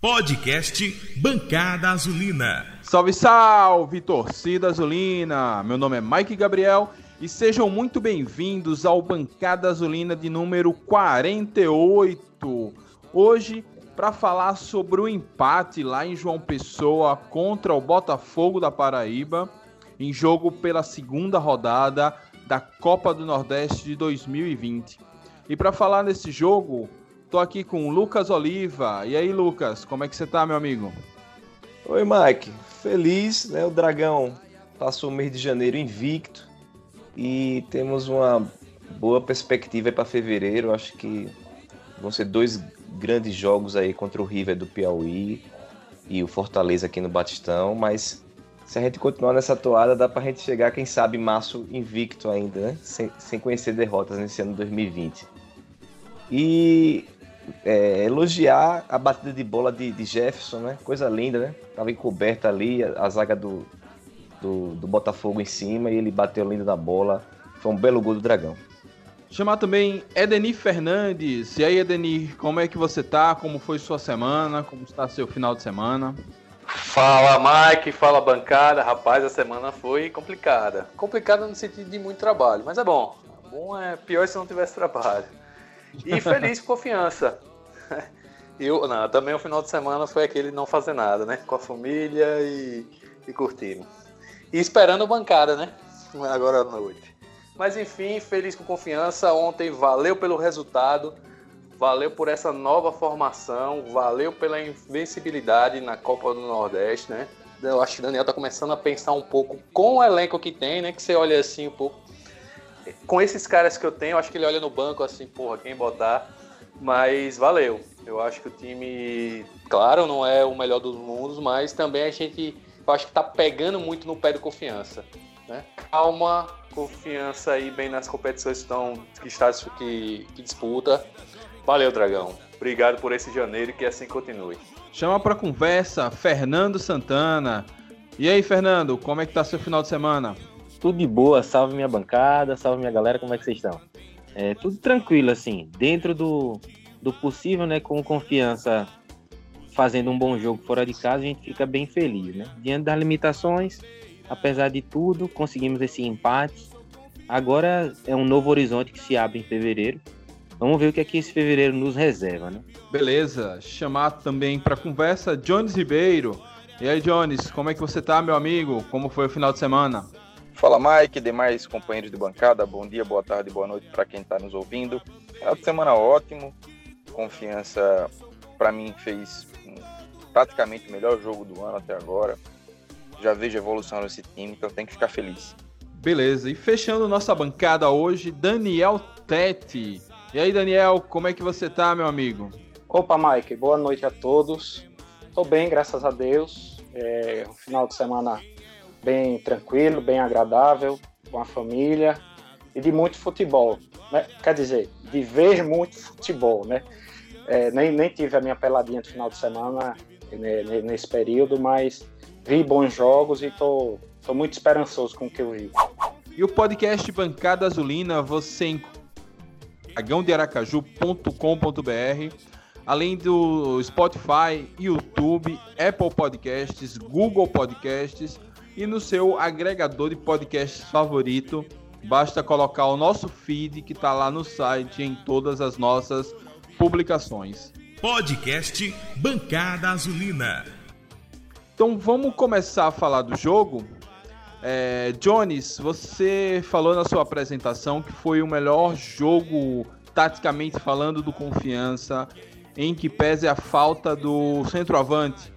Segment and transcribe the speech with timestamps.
[0.00, 2.64] Podcast Bancada Azulina.
[2.80, 5.62] Salve, salve, torcida azulina!
[5.62, 6.88] Meu nome é Mike Gabriel
[7.20, 12.72] e sejam muito bem-vindos ao Bancada Azulina de número 48.
[13.12, 13.62] Hoje,
[13.94, 19.50] para falar sobre o empate lá em João Pessoa contra o Botafogo da Paraíba,
[19.98, 24.98] em jogo pela segunda rodada da Copa do Nordeste de 2020.
[25.46, 26.88] E para falar nesse jogo,
[27.30, 29.06] Tô aqui com Lucas Oliva.
[29.06, 30.92] E aí, Lucas, como é que você tá, meu amigo?
[31.86, 32.50] Oi, Mike.
[32.82, 33.64] Feliz, né?
[33.64, 34.34] O Dragão
[34.76, 36.48] passou o mês de janeiro invicto
[37.16, 38.50] e temos uma
[38.98, 40.74] boa perspectiva para fevereiro.
[40.74, 41.28] Acho que
[42.00, 42.60] vão ser dois
[42.98, 45.44] grandes jogos aí contra o River do Piauí
[46.08, 48.24] e o Fortaleza aqui no Batistão, mas
[48.66, 52.60] se a gente continuar nessa toada, dá pra gente chegar, quem sabe, março invicto ainda,
[52.60, 52.78] né?
[52.82, 55.26] Sem, sem conhecer derrotas nesse ano 2020.
[56.30, 57.04] E
[57.64, 60.78] é, elogiar a batida de bola de, de, Jefferson, né?
[60.84, 61.54] Coisa linda, né?
[61.74, 63.66] Tava encoberta ali, a, a zaga do,
[64.40, 67.22] do, do, Botafogo em cima e ele bateu lindo na bola.
[67.60, 68.56] Foi um belo gol do Dragão.
[69.30, 71.56] Chamar também Edenir Fernandes.
[71.56, 73.34] E aí, Edenir, como é que você tá?
[73.34, 74.62] Como foi sua semana?
[74.62, 76.14] Como está seu final de semana?
[76.66, 77.38] Fala,
[77.70, 77.92] Mike.
[77.92, 78.82] Fala, bancada.
[78.82, 80.88] Rapaz, a semana foi complicada.
[80.96, 83.16] Complicada no sentido de muito trabalho, mas é bom.
[83.50, 85.24] Bom é pior se não tivesse trabalho.
[86.04, 87.38] E feliz com confiança.
[88.58, 91.38] Eu, não, também o final de semana foi aquele não fazer nada, né?
[91.46, 92.86] Com a família e,
[93.26, 93.86] e curtindo.
[94.52, 95.72] E esperando bancada, né?
[96.30, 97.16] Agora à noite.
[97.56, 99.32] Mas enfim, feliz com confiança.
[99.32, 101.14] Ontem valeu pelo resultado,
[101.78, 107.28] valeu por essa nova formação, valeu pela invencibilidade na Copa do Nordeste, né?
[107.62, 110.52] Eu acho que o Daniel tá começando a pensar um pouco com o elenco que
[110.52, 110.92] tem, né?
[110.92, 111.98] Que você olha assim um pouco
[113.06, 115.74] com esses caras que eu tenho, acho que ele olha no banco assim, porra, quem
[115.74, 116.39] botar.
[116.80, 117.80] Mas valeu.
[118.06, 122.10] Eu acho que o time, claro, não é o melhor dos mundos, mas também a
[122.10, 125.04] gente, eu acho que tá pegando muito no pé do confiança.
[125.46, 125.64] Né?
[125.90, 131.04] Calma, confiança aí bem nas competições que, estão, que, está, que, que disputa.
[131.66, 132.34] Valeu, Dragão.
[132.56, 134.58] Obrigado por esse janeiro e que assim continue.
[134.92, 137.64] Chama para conversa Fernando Santana.
[138.18, 140.34] E aí, Fernando, como é que tá seu final de semana?
[140.80, 143.80] Tudo de boa, salve minha bancada, salve minha galera, como é que vocês estão?
[144.34, 146.60] É, tudo tranquilo, assim, dentro do,
[147.02, 148.86] do possível, né, com confiança,
[149.72, 152.46] fazendo um bom jogo fora de casa, a gente fica bem feliz, né?
[152.58, 153.80] Diante das limitações,
[154.28, 156.68] apesar de tudo, conseguimos esse empate.
[157.28, 160.00] Agora é um novo horizonte que se abre em fevereiro.
[160.58, 162.60] Vamos ver o que é esse fevereiro nos reserva, né?
[162.92, 166.38] Beleza, chamar também para conversa Jones Ribeiro.
[166.80, 168.84] E aí, Jones, como é que você tá, meu amigo?
[168.90, 170.04] Como foi o final de semana?
[170.60, 174.38] Fala Mike, demais companheiros de bancada, bom dia, boa tarde, boa noite para quem está
[174.38, 175.00] nos ouvindo.
[175.32, 176.54] Final de semana ótimo,
[177.12, 178.10] confiança
[178.58, 179.46] para mim fez
[180.34, 182.38] praticamente o melhor jogo do ano até agora.
[183.22, 185.56] Já vejo evolução nesse time, então tem que ficar feliz.
[185.94, 190.02] Beleza, e fechando nossa bancada hoje, Daniel Tete.
[190.34, 192.50] E aí, Daniel, como é que você tá, meu amigo?
[192.86, 194.86] Opa, Mike, boa noite a todos.
[195.34, 196.84] Tô bem, graças a Deus.
[196.92, 198.42] É, um final de semana
[199.02, 200.98] bem tranquilo, bem agradável,
[201.30, 202.18] com a família
[202.74, 203.78] e de muito futebol.
[204.12, 204.26] Né?
[204.42, 206.82] Quer dizer, de ver muito futebol, né?
[207.46, 209.96] É, nem, nem tive a minha peladinha de final de semana
[210.32, 212.06] né, nesse período, mas
[212.44, 215.70] vi bons jogos e tô, tô muito esperançoso com o que eu vi.
[216.36, 219.00] E o podcast Bancada Azulina você encontra
[219.94, 222.50] dragãodearacaju.com.br
[222.86, 228.38] além do Spotify, YouTube, Apple Podcasts, Google Podcasts
[228.76, 231.64] e no seu agregador de podcasts favorito.
[232.04, 236.34] Basta colocar o nosso feed que está lá no site em todas as nossas
[236.78, 237.72] publicações.
[238.00, 240.64] Podcast Bancada Azulina.
[241.74, 243.86] Então vamos começar a falar do jogo.
[244.62, 251.32] É, Jones, você falou na sua apresentação que foi o melhor jogo, taticamente falando, do
[251.32, 252.28] Confiança,
[252.76, 255.52] em que pese a falta do centroavante,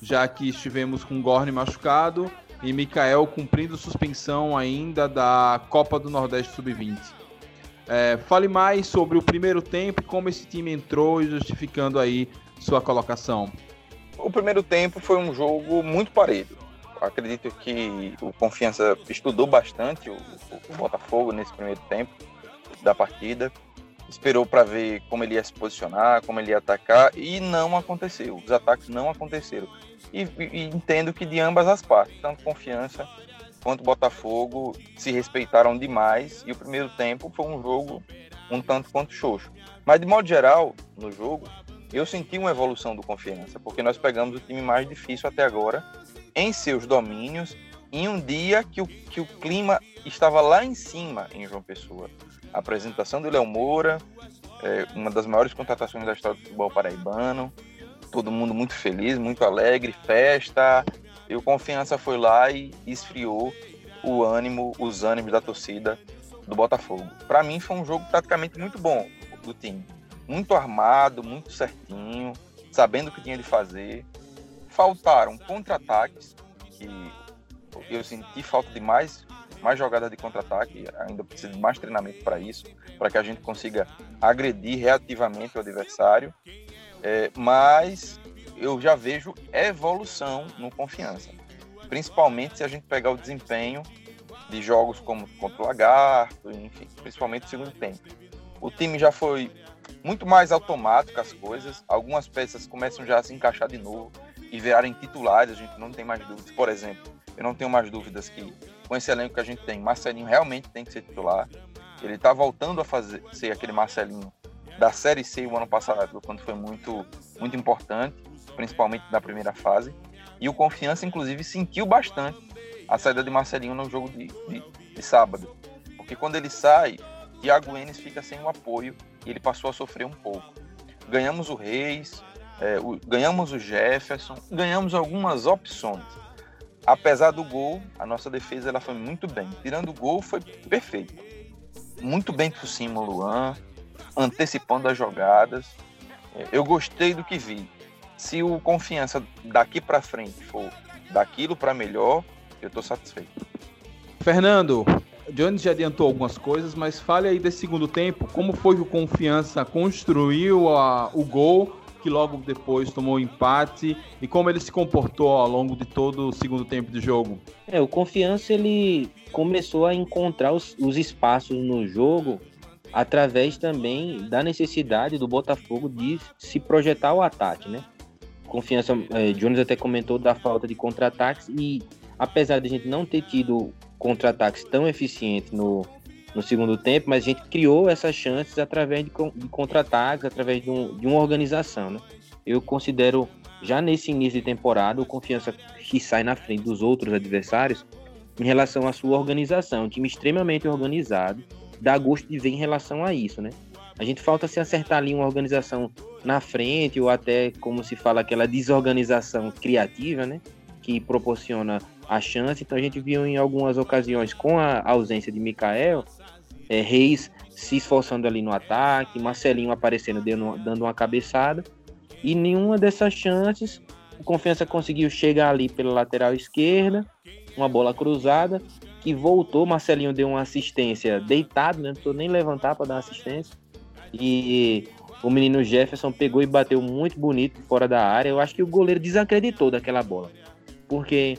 [0.00, 2.30] já que estivemos com Gorne machucado
[2.62, 6.98] e Mikael cumprindo suspensão ainda da Copa do Nordeste Sub-20.
[7.88, 12.28] É, fale mais sobre o primeiro tempo e como esse time entrou e justificando aí
[12.60, 13.50] sua colocação.
[14.16, 16.56] O primeiro tempo foi um jogo muito parelho.
[17.00, 20.16] Acredito que o Confiança estudou bastante o,
[20.68, 22.12] o Botafogo nesse primeiro tempo
[22.82, 23.50] da partida.
[24.08, 28.36] Esperou para ver como ele ia se posicionar, como ele ia atacar e não aconteceu.
[28.36, 29.66] Os ataques não aconteceram
[30.12, 33.06] e, e entendo que de ambas as partes, tanto Confiança
[33.62, 38.02] quanto Botafogo se respeitaram demais e o primeiro tempo foi um jogo
[38.50, 39.50] um tanto quanto xoxo.
[39.84, 41.48] Mas de modo geral, no jogo,
[41.92, 45.84] eu senti uma evolução do confiança, porque nós pegamos o time mais difícil até agora,
[46.34, 47.56] em seus domínios,
[47.90, 52.08] em um dia que o, que o clima estava lá em cima em João Pessoa.
[52.52, 53.98] A apresentação do Léo Moura,
[54.62, 57.52] é, uma das maiores contratações da história do futebol paraibano,
[58.12, 60.84] todo mundo muito feliz, muito alegre, festa,
[61.28, 63.52] e o Confiança foi lá e esfriou
[64.04, 65.98] o ânimo, os ânimos da torcida
[66.46, 67.08] do Botafogo.
[67.26, 69.08] Para mim foi um jogo praticamente muito bom
[69.42, 69.84] do time
[70.26, 72.32] muito armado, muito certinho,
[72.70, 74.04] sabendo o que tinha de fazer.
[74.68, 76.34] Faltaram contra-ataques,
[76.70, 76.88] que
[77.90, 79.26] eu senti falta de mais,
[79.60, 82.64] mais jogadas de contra-ataque, ainda precisa de mais treinamento para isso,
[82.98, 83.86] para que a gente consiga
[84.20, 86.32] agredir reativamente o adversário.
[87.02, 88.20] É, mas
[88.56, 91.30] eu já vejo evolução no confiança,
[91.88, 93.82] principalmente se a gente pegar o desempenho
[94.48, 98.00] de jogos como contra o Lagarto, enfim, principalmente no segundo tempo.
[98.60, 99.50] O time já foi
[100.04, 101.84] muito mais automático as coisas.
[101.88, 104.12] Algumas peças começam já a se encaixar de novo
[104.50, 105.56] e virarem titulares.
[105.56, 106.50] A gente não tem mais dúvidas.
[106.52, 107.02] Por exemplo,
[107.36, 108.52] eu não tenho mais dúvidas que
[108.86, 111.48] com esse elenco que a gente tem, Marcelinho realmente tem que ser titular.
[112.02, 114.32] Ele está voltando a fazer ser aquele Marcelinho
[114.78, 117.06] da Série C o ano passado, quando foi muito,
[117.38, 118.16] muito importante,
[118.56, 119.94] principalmente na primeira fase.
[120.40, 122.38] E o Confiança, inclusive, sentiu bastante
[122.88, 124.62] a saída de Marcelinho no jogo de, de,
[124.94, 125.54] de sábado.
[125.96, 126.96] Porque quando ele sai,
[127.40, 130.52] Thiago Enes fica sem o apoio e ele passou a sofrer um pouco.
[131.08, 132.22] Ganhamos o Reis,
[132.60, 136.04] é, o, ganhamos o Jefferson, ganhamos algumas opções.
[136.86, 139.48] Apesar do gol, a nossa defesa ela foi muito bem.
[139.62, 141.14] Tirando o gol, foi perfeito.
[142.00, 143.56] Muito bem por cima Luan,
[144.16, 145.66] antecipando as jogadas.
[146.50, 147.68] Eu gostei do que vi.
[148.16, 150.70] Se o confiança daqui para frente for
[151.10, 152.24] daquilo para melhor,
[152.60, 153.46] eu estou satisfeito.
[154.20, 154.86] Fernando,
[155.30, 158.86] Jones já adiantou algumas coisas, mas fale aí desse segundo tempo, como foi que o
[158.86, 164.70] Confiança construiu a, o gol, que logo depois tomou o empate, e como ele se
[164.70, 167.38] comportou ao longo de todo o segundo tempo de jogo?
[167.66, 172.40] É, o Confiança ele começou a encontrar os, os espaços no jogo
[172.92, 177.82] através também da necessidade do Botafogo de se projetar ao ataque, né?
[178.46, 181.82] Confiança, é, Jones até comentou da falta de contra-ataques e
[182.18, 185.86] apesar de a gente não ter tido contra-ataques tão eficientes no,
[186.34, 190.70] no segundo tempo, mas a gente criou essas chances através de, de contra-ataques, através de,
[190.70, 191.90] um, de, uma organização.
[191.90, 192.00] Né?
[192.44, 193.28] Eu considero,
[193.62, 197.86] já nesse início de temporada, o Confiança que sai na frente dos outros adversários
[198.40, 199.84] em relação à sua organização.
[199.84, 201.42] Um time extremamente organizado,
[201.82, 203.42] dá gosto de ver em relação a isso.
[203.42, 203.50] Né?
[203.98, 205.90] A gente falta se acertar ali uma organização
[206.24, 210.40] na frente, ou até, como se fala, aquela desorganização criativa, né?
[210.80, 212.62] que proporciona a chance.
[212.62, 216.04] Então a gente viu em algumas ocasiões com a ausência de Mikael,
[216.68, 221.64] é, Reis se esforçando ali no ataque, Marcelinho aparecendo dando, dando uma cabeçada.
[222.22, 223.82] E nenhuma dessas chances
[224.18, 227.04] o Confiança conseguiu chegar ali pela lateral esquerda,
[227.56, 228.62] uma bola cruzada,
[229.02, 229.66] que voltou.
[229.66, 231.88] Marcelinho deu uma assistência deitado, né?
[231.88, 233.54] não precisou nem levantar para dar assistência.
[234.12, 234.88] E
[235.22, 238.28] o menino Jefferson pegou e bateu muito bonito fora da área.
[238.28, 240.30] Eu acho que o goleiro desacreditou daquela bola
[240.92, 241.38] porque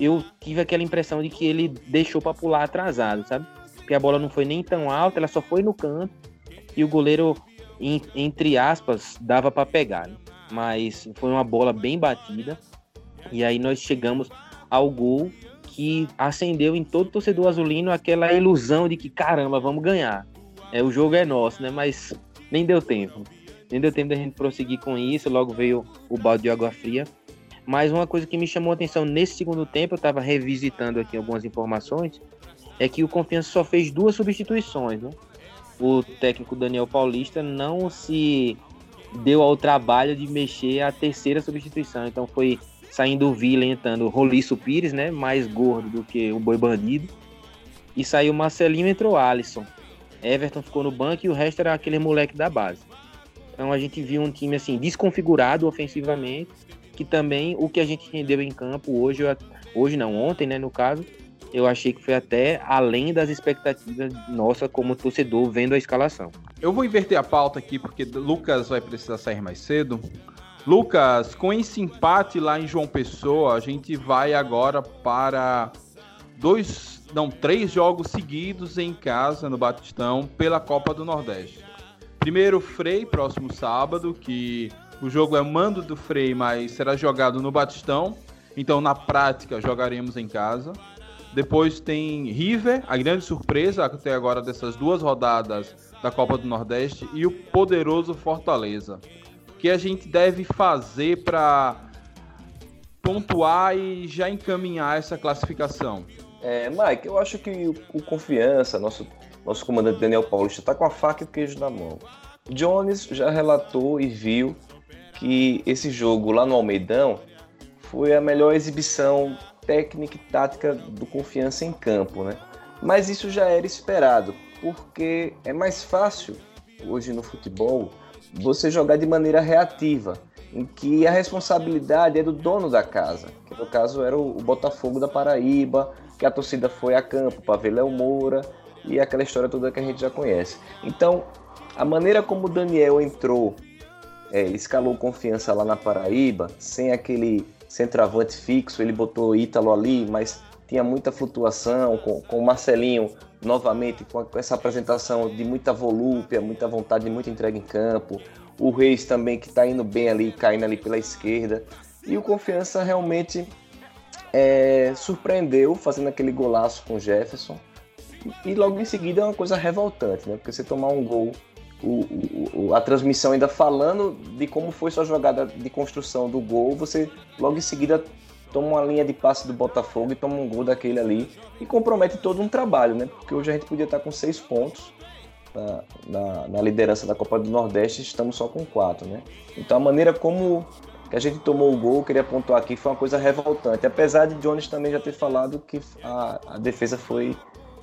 [0.00, 3.46] eu tive aquela impressão de que ele deixou para pular atrasado, sabe?
[3.76, 6.14] Porque a bola não foi nem tão alta, ela só foi no canto
[6.74, 7.36] e o goleiro,
[7.78, 10.08] entre aspas, dava para pegar.
[10.08, 10.16] Né?
[10.50, 12.58] Mas foi uma bola bem batida
[13.30, 14.30] e aí nós chegamos
[14.70, 15.30] ao gol
[15.74, 20.24] que acendeu em todo torcedor azulino aquela ilusão de que caramba, vamos ganhar.
[20.70, 21.68] É, o jogo é nosso, né?
[21.68, 22.14] Mas
[22.48, 23.24] nem deu tempo.
[23.72, 25.28] Nem deu tempo da gente prosseguir com isso.
[25.28, 27.02] Logo veio o balde de água fria.
[27.66, 31.16] Mas uma coisa que me chamou a atenção nesse segundo tempo, eu estava revisitando aqui
[31.16, 32.22] algumas informações,
[32.78, 35.02] é que o Confiança só fez duas substituições.
[35.02, 35.10] Né?
[35.80, 38.56] O técnico Daniel Paulista não se
[39.24, 42.06] deu ao trabalho de mexer a terceira substituição.
[42.06, 42.60] Então foi
[42.94, 45.10] saindo o Vila entrando o Roliço Pires, né?
[45.10, 47.12] mais gordo do que o Boi Bandido.
[47.96, 49.66] E saiu Marcelinho e entrou Alisson.
[50.22, 52.82] Everton ficou no banco e o resto era aquele moleque da base.
[53.52, 56.52] Então a gente viu um time assim desconfigurado ofensivamente
[56.94, 59.24] que também o que a gente rendeu em campo hoje,
[59.74, 61.04] hoje não, ontem, né, no caso,
[61.52, 66.30] eu achei que foi até além das expectativas nossa como torcedor vendo a escalação.
[66.62, 70.00] Eu vou inverter a pauta aqui porque Lucas vai precisar sair mais cedo.
[70.66, 75.70] Lucas, com esse empate lá em João Pessoa, a gente vai agora para
[76.38, 81.62] dois, não, três jogos seguidos em casa no Batistão pela Copa do Nordeste.
[82.18, 87.50] Primeiro, Frei, próximo sábado, que o jogo é mando do Frei, mas será jogado no
[87.50, 88.16] Batistão.
[88.56, 90.72] Então, na prática, jogaremos em casa.
[91.34, 97.06] Depois tem River, a grande surpresa até agora dessas duas rodadas da Copa do Nordeste,
[97.12, 98.98] e o poderoso Fortaleza.
[99.58, 101.76] Que a gente deve fazer para
[103.02, 106.04] pontuar e já encaminhar essa classificação?
[106.42, 109.06] É, Mike, eu acho que o, o Confiança, nosso,
[109.44, 111.98] nosso comandante Daniel Paulista, está com a faca e o queijo na mão.
[112.50, 114.54] Jones já relatou e viu
[115.18, 117.20] que esse jogo lá no Almeidão
[117.78, 122.36] foi a melhor exibição técnica e tática do Confiança em campo, né?
[122.82, 126.36] Mas isso já era esperado, porque é mais fácil
[126.86, 127.90] hoje no futebol
[128.34, 130.14] você jogar de maneira reativa,
[130.52, 135.00] em que a responsabilidade é do dono da casa, que no caso era o Botafogo
[135.00, 138.42] da Paraíba, que a torcida foi a campo para ver Léo Moura
[138.84, 140.58] e aquela história toda que a gente já conhece.
[140.82, 141.24] Então,
[141.76, 143.56] a maneira como o Daniel entrou,
[144.30, 150.40] é, escalou confiança lá na Paraíba, sem aquele centroavante fixo, ele botou Ítalo ali, mas
[150.68, 153.10] tinha muita flutuação, com, com o Marcelinho
[153.44, 158.20] novamente com, com essa apresentação de muita volúpia, muita vontade, muita entrega em campo.
[158.58, 161.64] O Reis também que está indo bem ali, caindo ali pela esquerda.
[162.06, 163.46] E o Confiança realmente
[164.32, 167.58] é, surpreendeu fazendo aquele golaço com o Jefferson.
[168.44, 170.36] E logo em seguida é uma coisa revoltante, né?
[170.36, 171.32] Porque você tomar um gol
[171.84, 176.74] o, o, a transmissão ainda falando de como foi sua jogada de construção do gol,
[176.74, 178.02] você logo em seguida
[178.54, 181.28] toma uma linha de passe do Botafogo e toma um gol daquele ali
[181.60, 183.06] e compromete todo um trabalho, né?
[183.06, 184.92] Porque hoje a gente podia estar com seis pontos
[185.52, 189.22] na, na, na liderança da Copa do Nordeste, estamos só com quatro, né?
[189.58, 190.64] Então a maneira como
[191.10, 193.84] que a gente tomou o gol, queria pontuar aqui, foi uma coisa revoltante.
[193.84, 197.36] Apesar de Jones também já ter falado que a, a defesa foi,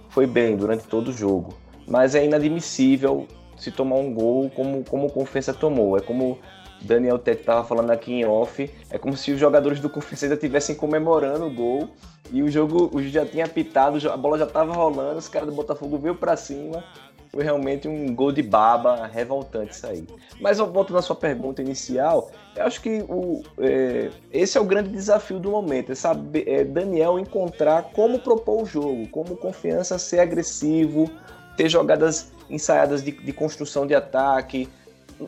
[0.08, 1.54] foi bem durante todo o jogo.
[1.86, 5.98] Mas é inadmissível se tomar um gol como, como o Confiança tomou.
[5.98, 6.40] É como
[6.82, 10.36] Daniel Tete estava falando aqui em off, é como se os jogadores do Confiança ainda
[10.36, 11.90] estivessem comemorando o gol
[12.32, 15.56] e o jogo o já tinha apitado, a bola já estava rolando, os caras do
[15.56, 16.84] Botafogo veio para cima.
[17.30, 20.06] Foi realmente um gol de baba revoltante isso aí.
[20.42, 22.30] Mas eu volto na sua pergunta inicial.
[22.58, 26.66] Eu acho que o, é, esse é o grande desafio do momento, é saber é
[26.66, 31.10] Daniel encontrar como propor o jogo, como confiança ser agressivo,
[31.56, 34.68] ter jogadas ensaiadas de, de construção de ataque,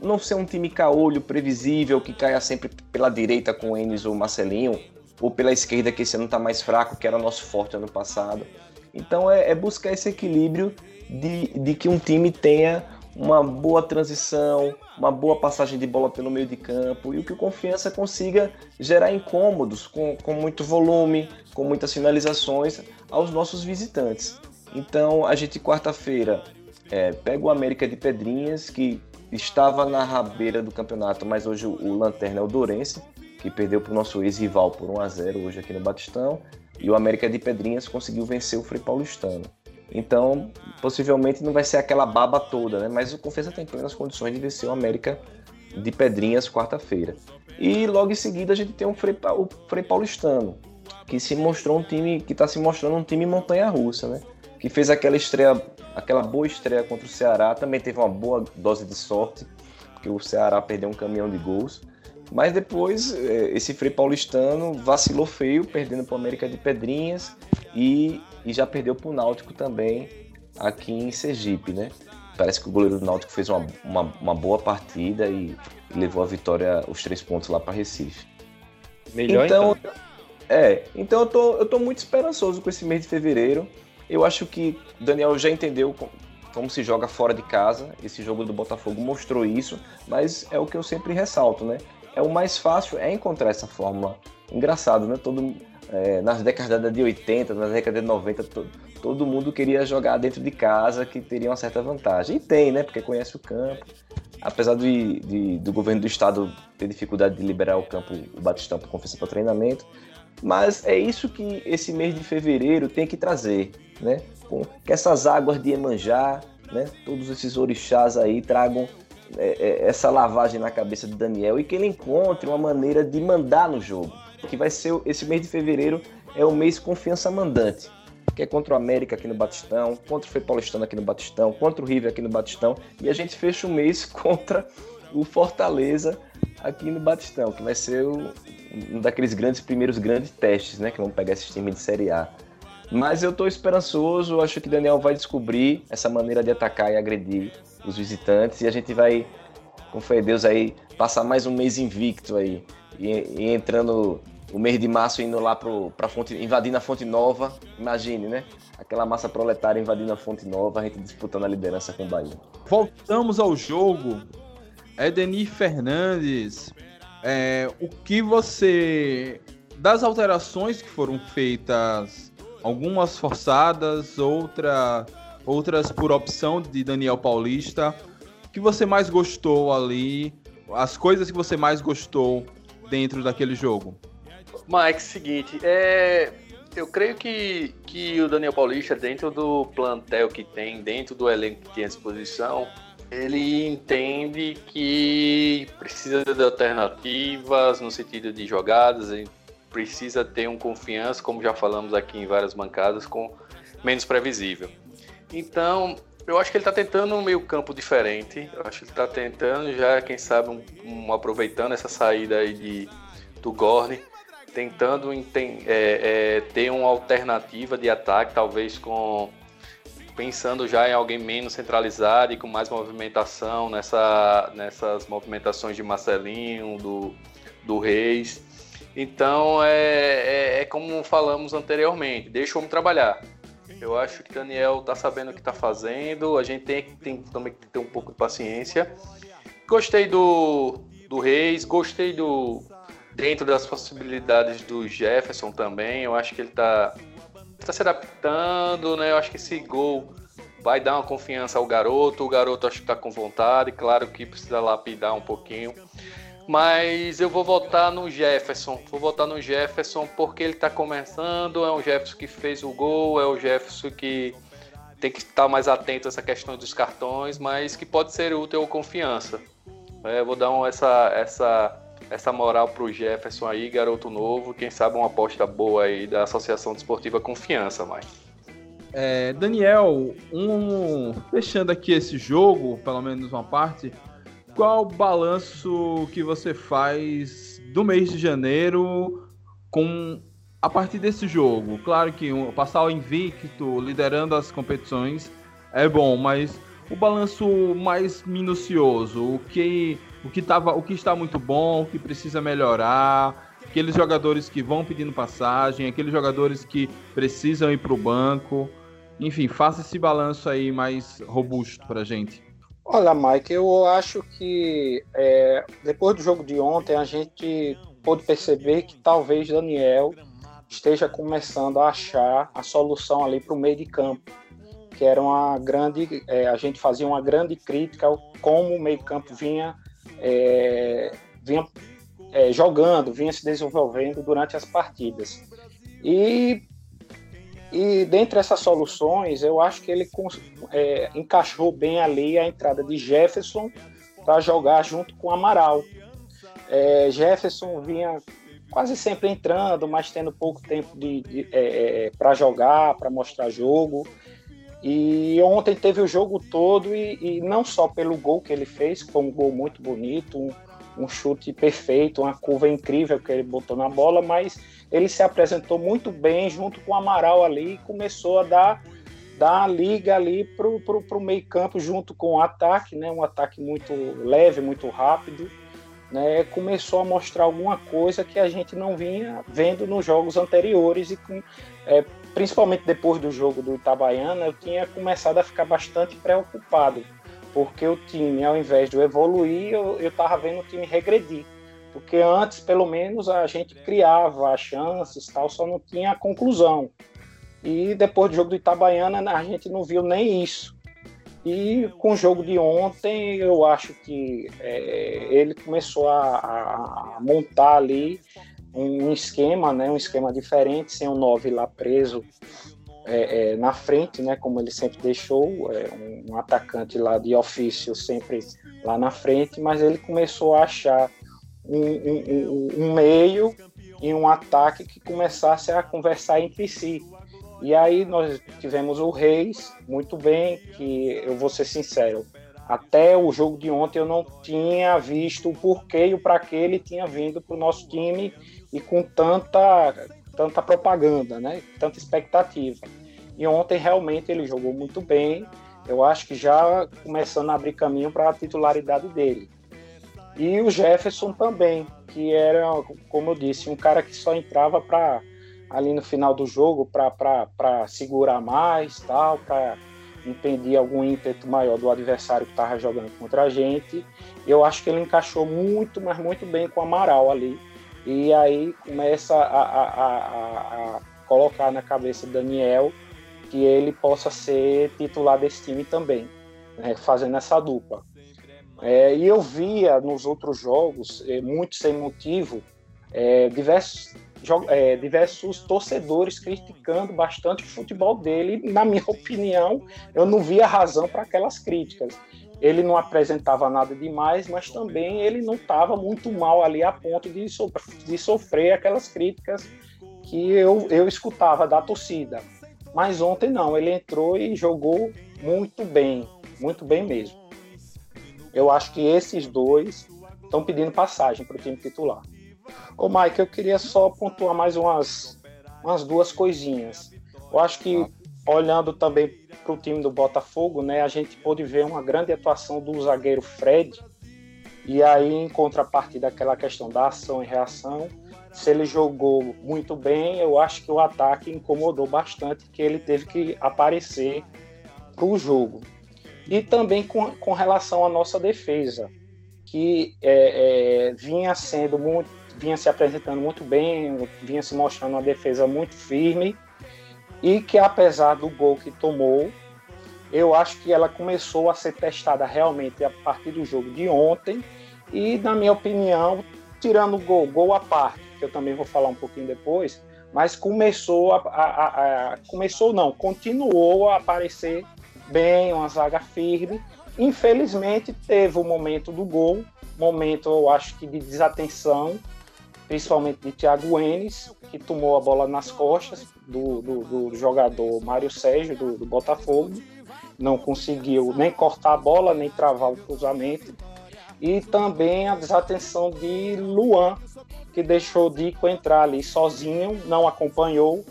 [0.01, 4.13] não ser um time caolho previsível que caia sempre pela direita com o Enes ou
[4.13, 4.79] o Marcelinho,
[5.21, 8.45] ou pela esquerda que esse ano está mais fraco, que era nosso forte ano passado.
[8.93, 10.73] Então é, é, buscar esse equilíbrio
[11.09, 12.83] de, de que um time tenha
[13.15, 17.33] uma boa transição, uma boa passagem de bola pelo meio de campo e o que
[17.33, 22.81] o Confiança consiga gerar incômodos com, com muito volume, com muitas finalizações
[23.11, 24.39] aos nossos visitantes.
[24.73, 26.43] Então a gente quarta-feira
[26.89, 28.99] é, pega o América de Pedrinhas, que
[29.35, 33.01] estava na rabeira do campeonato, mas hoje o, Lanterna é o Dourense,
[33.39, 36.39] que perdeu para o nosso ex-rival por 1 a 0 hoje aqui no Batistão,
[36.79, 39.43] e o América de Pedrinhas conseguiu vencer o Frei Paulistano.
[39.91, 42.87] Então, possivelmente não vai ser aquela baba toda, né?
[42.87, 45.19] Mas o Confiança tem plenas condições de vencer o América
[45.75, 47.15] de Pedrinhas quarta-feira.
[47.59, 50.57] E logo em seguida a gente tem Frei, o Frei Paulistano,
[51.05, 54.21] que se mostrou um time que está se mostrando um time montanha-russa, né?
[54.59, 55.61] Que fez aquela estreia
[55.95, 59.45] aquela boa estreia contra o Ceará, também teve uma boa dose de sorte,
[59.93, 61.81] porque o Ceará perdeu um caminhão de gols.
[62.31, 67.35] Mas depois é, esse Frei Paulistano vacilou feio, perdendo para o América de Pedrinhas
[67.75, 70.09] e, e já perdeu para o Náutico também
[70.57, 71.89] aqui em Sergipe, né?
[72.37, 75.55] Parece que o goleiro do Náutico fez uma, uma, uma boa partida e,
[75.93, 78.25] e, levou a vitória, os três pontos lá para Recife.
[79.13, 79.91] Melhor então, então.
[80.49, 83.67] É, então eu tô, eu tô muito esperançoso com esse mês de fevereiro.
[84.09, 85.95] Eu acho que Daniel já entendeu
[86.53, 87.89] como se joga fora de casa.
[88.03, 91.77] Esse jogo do Botafogo mostrou isso, mas é o que eu sempre ressalto, né?
[92.15, 94.17] É o mais fácil é encontrar essa fórmula.
[94.51, 95.17] Engraçado, né?
[95.17, 95.55] Todo,
[95.91, 98.69] é, nas décadas de 80, nas décadas de 90, todo,
[99.01, 102.37] todo mundo queria jogar dentro de casa, que teria uma certa vantagem.
[102.37, 102.83] E tem, né?
[102.83, 103.85] Porque conhece o campo.
[104.41, 108.77] Apesar de, de do governo do estado ter dificuldade de liberar o campo, o Batistão
[108.77, 109.85] para confiança para treinamento,
[110.41, 113.71] mas é isso que esse mês de fevereiro tem que trazer
[114.03, 114.21] né?
[114.85, 116.85] Que essas águas de Emanjá, né?
[117.05, 118.87] Todos esses orixás aí tragam
[119.37, 123.19] é, é, essa lavagem na cabeça de Daniel e que ele encontre uma maneira de
[123.19, 124.13] mandar no jogo.
[124.47, 126.01] Que vai ser esse mês de fevereiro
[126.35, 127.89] é o mês confiança mandante.
[128.35, 131.53] Que é contra o América aqui no Batistão, contra o Frei Paulistano aqui no Batistão,
[131.53, 132.75] contra o River aqui no Batistão.
[133.01, 134.67] E a gente fecha o mês contra
[135.13, 136.19] o Fortaleza
[136.63, 138.31] aqui no Batistão, que vai ser um
[139.01, 140.89] daqueles grandes primeiros grandes testes, né?
[140.89, 142.27] Que vão pegar esses times de Série A.
[142.91, 147.51] Mas eu estou esperançoso, acho que Daniel vai descobrir essa maneira de atacar e agredir
[147.85, 149.27] os visitantes e a gente vai,
[149.91, 152.63] com fé em Deus, aí, passar mais um mês invicto aí.
[152.99, 157.53] E, e entrando o mês de março indo lá para fonte, invadindo a Fonte Nova,
[157.79, 158.43] imagine, né?
[158.77, 162.37] Aquela massa proletária invadindo a Fonte Nova, a gente disputando a liderança com o Bahia.
[162.67, 164.21] Voltamos ao jogo
[164.97, 166.71] Edeni Fernandes,
[167.23, 169.41] é, o que você.
[169.77, 172.31] Das alterações que foram feitas,
[172.61, 175.05] algumas forçadas, outra,
[175.45, 177.93] outras por opção de Daniel Paulista,
[178.45, 180.33] o que você mais gostou ali?
[180.73, 182.45] As coisas que você mais gostou
[182.89, 183.97] dentro daquele jogo?
[184.67, 186.31] Mike, seguinte, é,
[186.75, 191.61] eu creio que, que o Daniel Paulista, dentro do plantel que tem, dentro do elenco
[191.61, 192.67] que tem à disposição,
[193.13, 199.09] ele entende que precisa de alternativas no sentido de jogadas,
[199.69, 203.35] precisa ter um confiança, como já falamos aqui em várias bancadas, com
[203.83, 204.69] menos previsível.
[205.31, 208.49] Então, eu acho que ele está tentando um meio campo diferente.
[208.53, 212.53] Eu acho que ele está tentando já, quem sabe, um, um, aproveitando essa saída aí
[212.53, 212.89] de,
[213.41, 214.01] do Gorne,
[214.53, 215.21] tentando é,
[215.67, 219.29] é, ter uma alternativa de ataque, talvez com
[220.15, 226.77] pensando já em alguém menos centralizado e com mais movimentação nessa, nessas movimentações de Marcelinho,
[226.77, 227.13] do,
[227.63, 228.43] do Reis.
[228.95, 233.21] Então é, é, é como falamos anteriormente, deixa o homem trabalhar.
[233.81, 237.53] Eu acho que Daniel está sabendo o que está fazendo, a gente tem, tem também
[237.53, 238.93] que ter um pouco de paciência.
[239.67, 240.79] Gostei do,
[241.09, 242.61] do Reis, gostei do.
[243.13, 246.95] Dentro das possibilidades do Jefferson também, eu acho que ele está
[247.63, 249.11] está se adaptando, né?
[249.11, 250.13] Eu acho que esse gol
[250.61, 252.23] vai dar uma confiança ao garoto.
[252.23, 255.73] O garoto acho que está com vontade, claro que precisa lapidar um pouquinho.
[256.47, 258.81] Mas eu vou votar no Jefferson.
[258.89, 261.63] Vou votar no Jefferson porque ele está começando.
[261.63, 264.35] É um Jefferson que fez o gol, é o Jefferson que
[264.99, 268.61] tem que estar mais atento a essa questão dos cartões, mas que pode ser útil
[268.61, 269.41] ou confiança.
[270.03, 274.97] É, vou dar um, essa, essa essa moral pro Jefferson aí, garoto novo, quem sabe
[274.97, 278.05] uma aposta boa aí da Associação Desportiva Confiança, mais.
[278.91, 283.91] É, Daniel, um, fechando aqui esse jogo, pelo menos uma parte,
[284.55, 289.27] qual o balanço que você faz do mês de janeiro
[289.71, 290.21] com
[290.61, 291.79] a partir desse jogo?
[291.79, 295.31] Claro que um, passar o invicto, liderando as competições,
[295.73, 296.59] é bom, mas
[296.91, 301.85] o balanço mais minucioso, o que o que, tava, o que está muito bom, o
[301.85, 307.93] que precisa melhorar, aqueles jogadores que vão pedindo passagem, aqueles jogadores que precisam ir para
[307.93, 308.69] o banco.
[309.19, 312.41] Enfim, faça esse balanço aí mais robusto para a gente.
[312.85, 318.83] Olha, Mike, eu acho que é, depois do jogo de ontem a gente pôde perceber
[318.83, 320.13] que talvez Daniel
[320.67, 324.31] esteja começando a achar a solução ali para o meio de campo,
[324.97, 328.99] que era uma grande, é, a gente fazia uma grande crítica ao como o meio
[328.99, 329.75] campo vinha
[330.19, 331.11] é,
[331.41, 331.65] vinha
[332.31, 335.43] é, jogando, vinha se desenvolvendo durante as partidas.
[336.03, 336.63] E,
[337.71, 340.09] e dentre essas soluções, eu acho que ele
[340.71, 343.71] é, encaixou bem ali a entrada de Jefferson
[344.25, 345.83] para jogar junto com Amaral.
[346.69, 348.17] É, Jefferson vinha
[348.71, 353.49] quase sempre entrando, mas tendo pouco tempo de, de é, é, para jogar, para mostrar
[353.49, 354.07] jogo.
[354.83, 359.01] E ontem teve o jogo todo e, e, não só pelo gol que ele fez,
[359.01, 360.51] que foi um gol muito bonito, um,
[360.97, 364.59] um, chute perfeito, uma curva incrível que ele botou na bola, mas
[364.91, 368.83] ele se apresentou muito bem junto com o Amaral ali e começou a dar,
[369.39, 373.09] dar a liga ali para o meio campo junto com o ataque, né?
[373.09, 375.49] um ataque muito leve, muito rápido.
[376.11, 381.09] Né, começou a mostrar alguma coisa que a gente não vinha vendo nos jogos anteriores
[381.09, 381.41] e com,
[381.87, 387.03] é, principalmente depois do jogo do Itabaiana, eu tinha começado a ficar bastante preocupado,
[387.53, 391.45] porque o time, ao invés de evoluir, eu estava vendo o time regredir.
[391.93, 396.89] Porque antes, pelo menos, a gente criava as chances, tal, só não tinha a conclusão.
[397.63, 400.75] E depois do jogo do Itabaiana, a gente não viu nem isso.
[401.45, 407.75] E com o jogo de ontem, eu acho que é, ele começou a, a montar
[407.75, 408.19] ali
[408.73, 412.23] um esquema, né, um esquema diferente, sem o 9 lá preso
[413.05, 417.35] é, é, na frente, né, como ele sempre deixou, é, um, um, atacante lá de
[417.35, 418.39] ofício sempre
[418.83, 421.11] lá na frente, mas ele começou a achar
[421.65, 423.55] um, um, um meio
[424.01, 427.01] e um ataque que começasse a conversar entre si.
[427.61, 432.25] E aí nós tivemos o Reis, muito bem, que eu vou ser sincero,
[432.67, 436.55] até o jogo de ontem eu não tinha visto o porquê e o para que
[436.55, 438.33] ele tinha vindo para o nosso time
[438.73, 441.61] e com tanta, tanta propaganda, né?
[441.79, 442.81] tanta expectativa.
[443.37, 445.45] E ontem realmente ele jogou muito bem,
[445.87, 449.49] eu acho que já começando a abrir caminho para a titularidade dele.
[450.35, 452.63] E o Jefferson também, que era,
[453.09, 455.21] como eu disse, um cara que só entrava para
[455.69, 459.77] ali no final do jogo para segurar mais, tal, para
[460.25, 464.05] impedir algum ímpeto maior do adversário que estava jogando contra a gente.
[464.47, 467.59] Eu acho que ele encaixou muito, mas muito bem com o Amaral ali.
[468.05, 472.91] E aí começa a, a, a, a colocar na cabeça do Daniel
[473.49, 476.27] que ele possa ser titular desse time também,
[476.77, 478.01] né, fazendo essa dupla.
[478.81, 482.61] É, e eu via nos outros jogos, é, muito sem motivo,
[483.13, 484.13] é, diversos,
[484.67, 488.71] é, diversos torcedores criticando bastante o futebol dele.
[488.71, 489.81] Na minha opinião,
[490.13, 492.19] eu não via razão para aquelas críticas.
[492.63, 497.29] Ele não apresentava nada demais, mas também ele não estava muito mal ali a ponto
[497.29, 497.69] de, so
[498.05, 499.67] de sofrer aquelas críticas
[500.23, 502.41] que eu, eu escutava da torcida.
[502.95, 506.25] Mas ontem não, ele entrou e jogou muito bem,
[506.57, 507.37] muito bem mesmo.
[508.53, 510.07] Eu acho que esses dois
[510.41, 512.21] estão pedindo passagem para o time titular.
[512.97, 515.37] Ô Mike, eu queria só pontuar mais umas,
[515.83, 517.11] umas duas coisinhas.
[517.51, 518.07] Eu acho que
[518.47, 519.27] olhando também
[519.63, 523.41] para o time do Botafogo, né, a gente pôde ver uma grande atuação do zagueiro
[523.41, 523.99] Fred.
[524.85, 528.09] E aí, em contrapartida, aquela questão da ação e reação,
[528.51, 533.25] se ele jogou muito bem, eu acho que o ataque incomodou bastante, que ele teve
[533.25, 534.43] que aparecer
[535.15, 535.81] para o jogo.
[536.47, 539.09] E também com, com relação à nossa defesa,
[539.65, 545.21] que é, é, vinha sendo muito, vinha se apresentando muito bem, vinha se mostrando uma
[545.21, 546.55] defesa muito firme,
[547.43, 549.51] e que apesar do gol que tomou,
[550.31, 554.63] eu acho que ela começou a ser testada realmente a partir do jogo de ontem,
[555.11, 556.43] e na minha opinião,
[556.79, 560.01] tirando o gol, gol à parte, que eu também vou falar um pouquinho depois,
[560.33, 564.83] mas começou a, a, a, começou não, continuou a aparecer
[565.27, 566.81] bem, uma zaga firme.
[567.19, 569.63] Infelizmente teve o momento do gol,
[569.99, 572.17] momento eu acho que de desatenção,
[572.93, 578.29] principalmente de Thiago Enes, que tomou a bola nas costas do, do, do jogador Mário
[578.29, 579.81] Sérgio do, do Botafogo,
[580.37, 583.73] não conseguiu nem cortar a bola, nem travar o cruzamento
[584.39, 587.17] e também a desatenção de Luan,
[587.73, 591.03] que deixou Dico entrar ali sozinho, não acompanhou.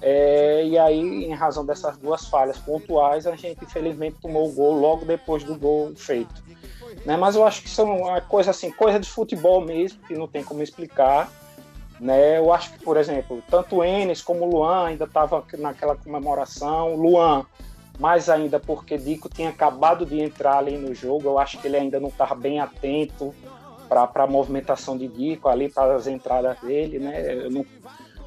[0.00, 4.78] É, e aí, em razão dessas duas falhas pontuais, a gente infelizmente tomou o gol
[4.78, 6.46] logo depois do gol feito.
[7.08, 7.16] Né?
[7.16, 10.44] Mas eu acho que são uma coisa assim, coisa de futebol mesmo, que não tem
[10.44, 11.32] como explicar.
[11.98, 12.36] Né?
[12.36, 16.94] Eu acho que, por exemplo, tanto Enes como Luan ainda estavam naquela comemoração.
[16.96, 17.46] Luan
[17.98, 21.78] mais ainda porque Dico tinha acabado de entrar ali no jogo, eu acho que ele
[21.78, 23.34] ainda não estava bem atento
[23.88, 27.48] para a movimentação de Dico ali, para as entradas dele, né?
[27.50, 27.66] Não,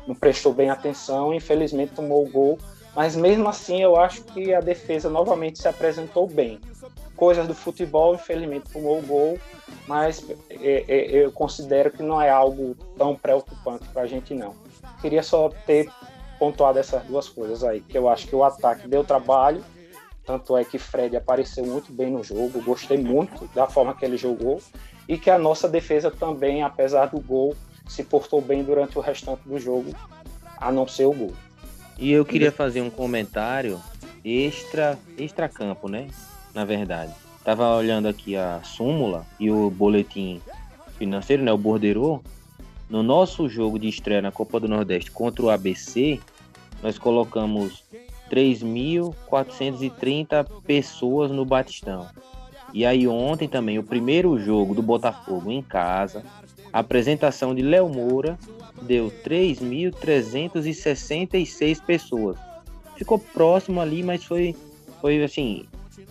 [0.08, 2.58] não prestou bem atenção, infelizmente tomou o gol,
[2.94, 6.60] mas mesmo assim eu acho que a defesa novamente se apresentou bem.
[7.22, 9.40] Coisas do futebol, infelizmente tomou o gol,
[9.88, 14.56] mas é, é, eu considero que não é algo tão preocupante para a gente não.
[15.00, 15.88] Queria só ter
[16.40, 19.64] pontuar dessas duas coisas aí, que eu acho que o ataque deu trabalho,
[20.26, 24.18] tanto é que Fred apareceu muito bem no jogo, gostei muito da forma que ele
[24.18, 24.60] jogou,
[25.08, 27.56] e que a nossa defesa também, apesar do gol,
[27.88, 29.94] se portou bem durante o restante do jogo,
[30.58, 31.34] a não ser o gol.
[32.00, 33.80] E eu queria fazer um comentário
[34.26, 36.08] extra, extra campo, né?
[36.54, 37.14] Na verdade.
[37.44, 40.40] Tava olhando aqui a súmula e o boletim
[40.98, 41.52] financeiro, né?
[41.52, 42.22] O borderô.
[42.90, 46.20] No nosso jogo de estreia na Copa do Nordeste contra o ABC,
[46.84, 47.84] nós colocamos
[48.30, 52.08] 3.430 pessoas no Batistão.
[52.74, 56.24] E aí ontem também, o primeiro jogo do Botafogo em casa,
[56.72, 58.40] a apresentação de Léo Moura
[58.82, 62.38] deu 3.366 pessoas.
[62.96, 64.56] Ficou próximo ali, mas foi,
[65.02, 65.66] foi assim,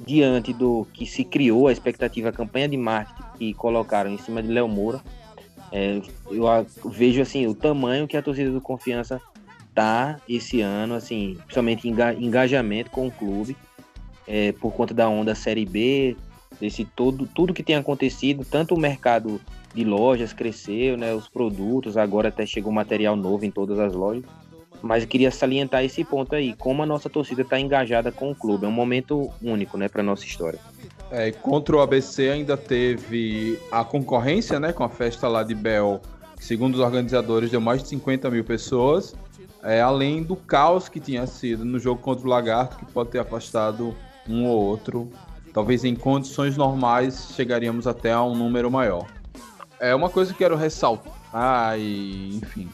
[0.07, 4.43] diante do que se criou, a expectativa, a campanha de marketing que colocaram em cima
[4.43, 5.01] de Léo Moura,
[5.73, 6.01] é,
[6.31, 6.45] eu
[6.87, 9.21] vejo assim o tamanho que a torcida do Confiança
[9.75, 13.57] tá esse ano, assim, principalmente engajamento com o clube,
[14.27, 16.17] é, por conta da onda Série B,
[16.61, 19.41] desse todo, tudo que tem acontecido, tanto o mercado
[19.75, 24.25] de lojas cresceu, né, os produtos, agora até chegou material novo em todas as lojas.
[24.83, 28.35] Mas eu queria salientar esse ponto aí, como a nossa torcida está engajada com o
[28.35, 28.65] clube.
[28.65, 30.59] É um momento único, né, para nossa história.
[31.11, 36.01] É, contra o ABC ainda teve a concorrência, né, com a festa lá de Bel,
[36.37, 39.15] que segundo os organizadores deu mais de 50 mil pessoas
[39.63, 43.19] é, além do caos que tinha sido no jogo contra o Lagarto, que pode ter
[43.19, 43.95] afastado
[44.29, 45.11] um ou outro.
[45.53, 49.07] Talvez em condições normais chegaríamos até a um número maior.
[49.79, 52.69] É uma coisa que quero ressaltar e, enfim,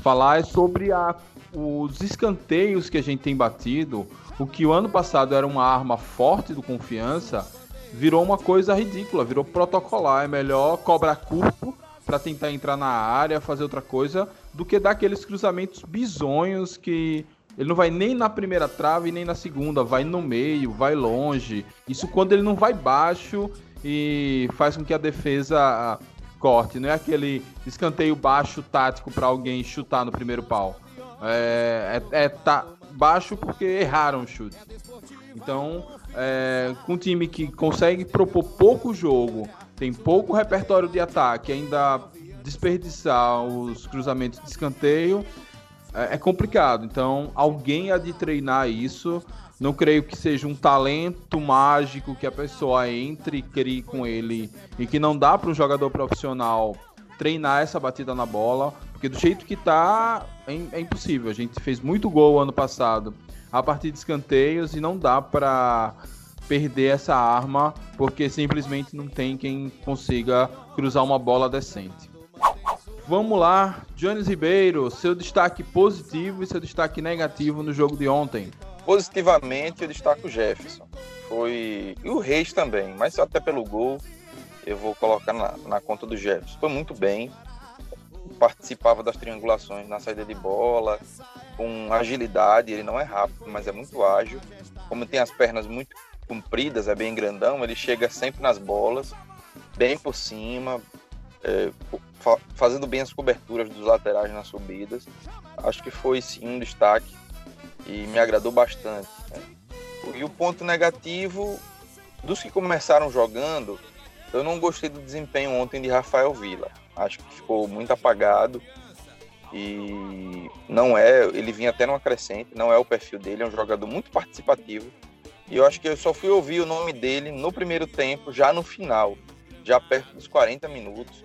[0.00, 1.14] falar é sobre a,
[1.52, 4.06] os escanteios que a gente tem batido.
[4.38, 7.46] O que o ano passado era uma arma forte do confiança
[7.92, 10.24] virou uma coisa ridícula, virou protocolar.
[10.24, 14.90] É melhor cobrar curto para tentar entrar na área, fazer outra coisa, do que dar
[14.90, 17.26] aqueles cruzamentos bizonhos que
[17.58, 21.64] Ele não vai nem na primeira trave nem na segunda, vai no meio, vai longe.
[21.88, 23.50] Isso quando ele não vai baixo
[23.82, 25.98] e faz com que a defesa ah,
[26.38, 26.78] corte.
[26.78, 30.76] Não é aquele escanteio baixo tático para alguém chutar no primeiro pau.
[31.22, 34.56] É, é, é tá baixo porque erraram o chute.
[35.34, 41.52] Então, é, com um time que consegue propor pouco jogo, tem pouco repertório de ataque,
[41.52, 42.00] ainda
[42.42, 45.24] desperdiçar os cruzamentos de escanteio,
[45.92, 46.84] é, é complicado.
[46.84, 49.22] Então, alguém há de treinar isso.
[49.58, 54.50] Não creio que seja um talento mágico que a pessoa entre e crie com ele
[54.78, 56.76] e que não dá para um jogador profissional
[57.16, 61.30] treinar essa batida na bola, porque do jeito que tá é, é impossível.
[61.30, 63.14] A gente fez muito gol ano passado
[63.52, 65.94] a partir de escanteios e não dá para
[66.48, 72.10] perder essa arma porque simplesmente não tem quem consiga cruzar uma bola decente.
[73.06, 78.50] Vamos lá, Jones Ribeiro, seu destaque positivo e seu destaque negativo no jogo de ontem.
[78.84, 80.88] Positivamente, eu destaco o Jefferson.
[81.28, 81.94] Foi.
[82.02, 83.98] E o Reis também, mas até pelo gol,
[84.64, 86.58] eu vou colocar na, na conta do Jefferson.
[86.58, 87.30] Foi muito bem,
[88.36, 90.98] participava das triangulações na saída de bola,
[91.56, 92.72] com agilidade.
[92.72, 94.40] Ele não é rápido, mas é muito ágil.
[94.88, 95.94] Como tem as pernas muito
[96.28, 99.12] compridas, é bem grandão, ele chega sempre nas bolas,
[99.76, 100.80] bem por cima,
[101.42, 101.70] é,
[102.54, 105.06] fazendo bem as coberturas dos laterais nas subidas.
[105.56, 107.16] Acho que foi sim um destaque
[107.86, 109.08] e me agradou bastante.
[109.30, 109.42] Né?
[110.14, 111.58] E o ponto negativo
[112.24, 113.78] dos que começaram jogando,
[114.32, 116.70] eu não gostei do desempenho ontem de Rafael Vila.
[116.96, 118.62] Acho que ficou muito apagado
[119.52, 123.50] e não é, ele vinha até numa crescente, não é o perfil dele, é um
[123.50, 124.90] jogador muito participativo.
[125.48, 128.52] E eu acho que eu só fui ouvir o nome dele no primeiro tempo, já
[128.52, 129.16] no final,
[129.62, 131.24] já perto dos 40 minutos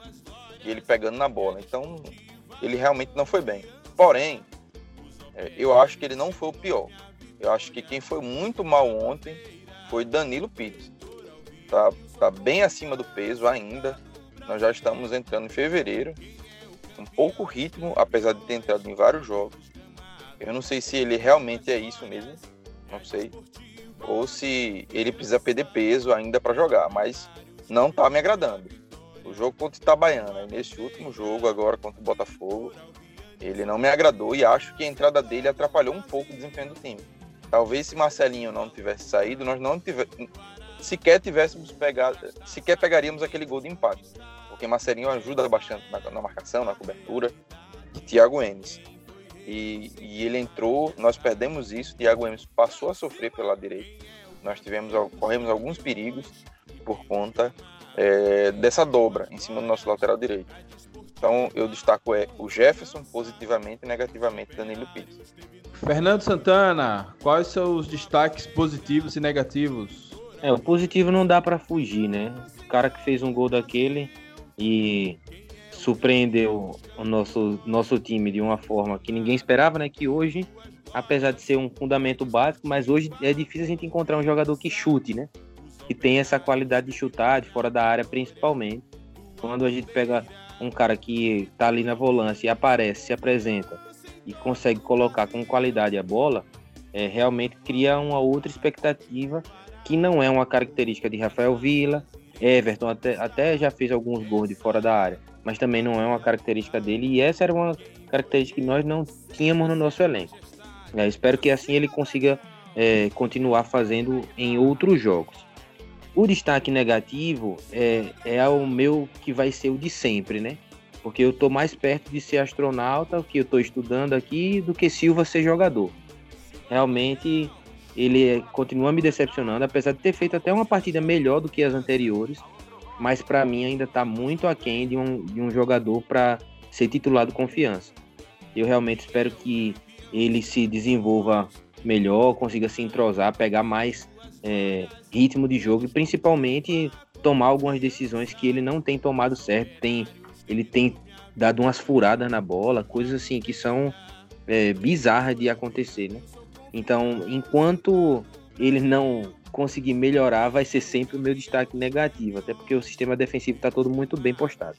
[0.63, 1.59] e ele pegando na bola.
[1.59, 1.95] Então,
[2.61, 3.65] ele realmente não foi bem.
[3.95, 4.45] Porém,
[5.33, 6.87] é, eu acho que ele não foi o pior.
[7.39, 9.35] Eu acho que quem foi muito mal ontem
[9.89, 10.91] foi Danilo Pires.
[11.67, 13.99] Tá, tá bem acima do peso ainda.
[14.47, 16.13] Nós já estamos entrando em fevereiro.
[16.97, 19.71] Um pouco ritmo, apesar de ter entrado em vários jogos.
[20.39, 22.33] Eu não sei se ele realmente é isso mesmo.
[22.91, 23.31] Não sei.
[24.01, 26.89] Ou se ele precisa perder peso ainda para jogar.
[26.89, 27.29] Mas
[27.69, 28.81] não tá me agradando
[29.31, 32.73] o jogo contra o Itabaiana, nesse último jogo agora contra o Botafogo,
[33.39, 36.73] ele não me agradou e acho que a entrada dele atrapalhou um pouco o desempenho
[36.73, 36.99] do time.
[37.49, 40.11] Talvez se Marcelinho não tivesse saído, nós não tivesse,
[40.81, 44.03] sequer tivéssemos pegado, sequer pegaríamos aquele gol de empate,
[44.49, 47.31] porque Marcelinho ajuda bastante na, na marcação, na cobertura,
[47.93, 48.81] de Thiago Enes.
[49.45, 54.05] E, e, ele entrou, nós perdemos isso, Thiago Enes passou a sofrer pela direita.
[54.43, 56.27] Nós tivemos corremos alguns perigos
[56.85, 57.53] por conta
[57.95, 60.53] é, dessa dobra em cima do nosso lateral direito.
[61.17, 65.19] Então eu destaco é, o Jefferson positivamente e negativamente Danilo Pires.
[65.73, 70.10] Fernando Santana, quais são os destaques positivos e negativos?
[70.41, 72.33] É, o positivo não dá para fugir, né?
[72.59, 74.09] O cara que fez um gol daquele
[74.57, 75.17] e
[75.71, 79.89] surpreendeu o nosso, nosso time de uma forma que ninguém esperava, né?
[79.89, 80.45] Que hoje,
[80.93, 84.57] apesar de ser um fundamento básico, mas hoje é difícil a gente encontrar um jogador
[84.57, 85.29] que chute, né?
[85.91, 88.81] que tem essa qualidade de chutar de fora da área, principalmente.
[89.41, 90.25] Quando a gente pega
[90.61, 93.77] um cara que tá ali na volância e aparece, se apresenta
[94.25, 96.45] e consegue colocar com qualidade a bola,
[96.93, 99.43] é, realmente cria uma outra expectativa
[99.83, 102.05] que não é uma característica de Rafael Vila.
[102.39, 106.05] Everton até, até já fez alguns gols de fora da área, mas também não é
[106.05, 107.07] uma característica dele.
[107.07, 107.77] E essa era uma
[108.09, 110.35] característica que nós não tínhamos no nosso elenco.
[110.95, 112.39] É, espero que assim ele consiga
[112.75, 115.45] é, continuar fazendo em outros jogos.
[116.13, 120.57] O destaque negativo é, é o meu que vai ser o de sempre, né?
[121.01, 124.89] Porque eu estou mais perto de ser astronauta, que eu estou estudando aqui, do que
[124.89, 125.89] Silva ser jogador.
[126.69, 127.49] Realmente
[127.95, 131.73] ele continua me decepcionando, apesar de ter feito até uma partida melhor do que as
[131.73, 132.39] anteriores,
[132.99, 136.37] mas para mim ainda está muito aquém de um, de um jogador para
[136.69, 137.93] ser titulado confiança.
[138.55, 139.73] Eu realmente espero que
[140.13, 141.49] ele se desenvolva
[141.83, 144.09] melhor, consiga se entrosar, pegar mais
[144.43, 149.79] é, ritmo de jogo e principalmente tomar algumas decisões que ele não tem tomado certo.
[149.79, 150.07] Tem,
[150.47, 150.95] ele tem
[151.35, 153.93] dado umas furadas na bola, coisas assim que são
[154.47, 156.21] é, bizarras de acontecer, né?
[156.73, 158.25] Então, enquanto
[158.57, 163.15] ele não conseguir melhorar, vai ser sempre o meu destaque negativo, até porque o sistema
[163.15, 164.77] defensivo está todo muito bem postado.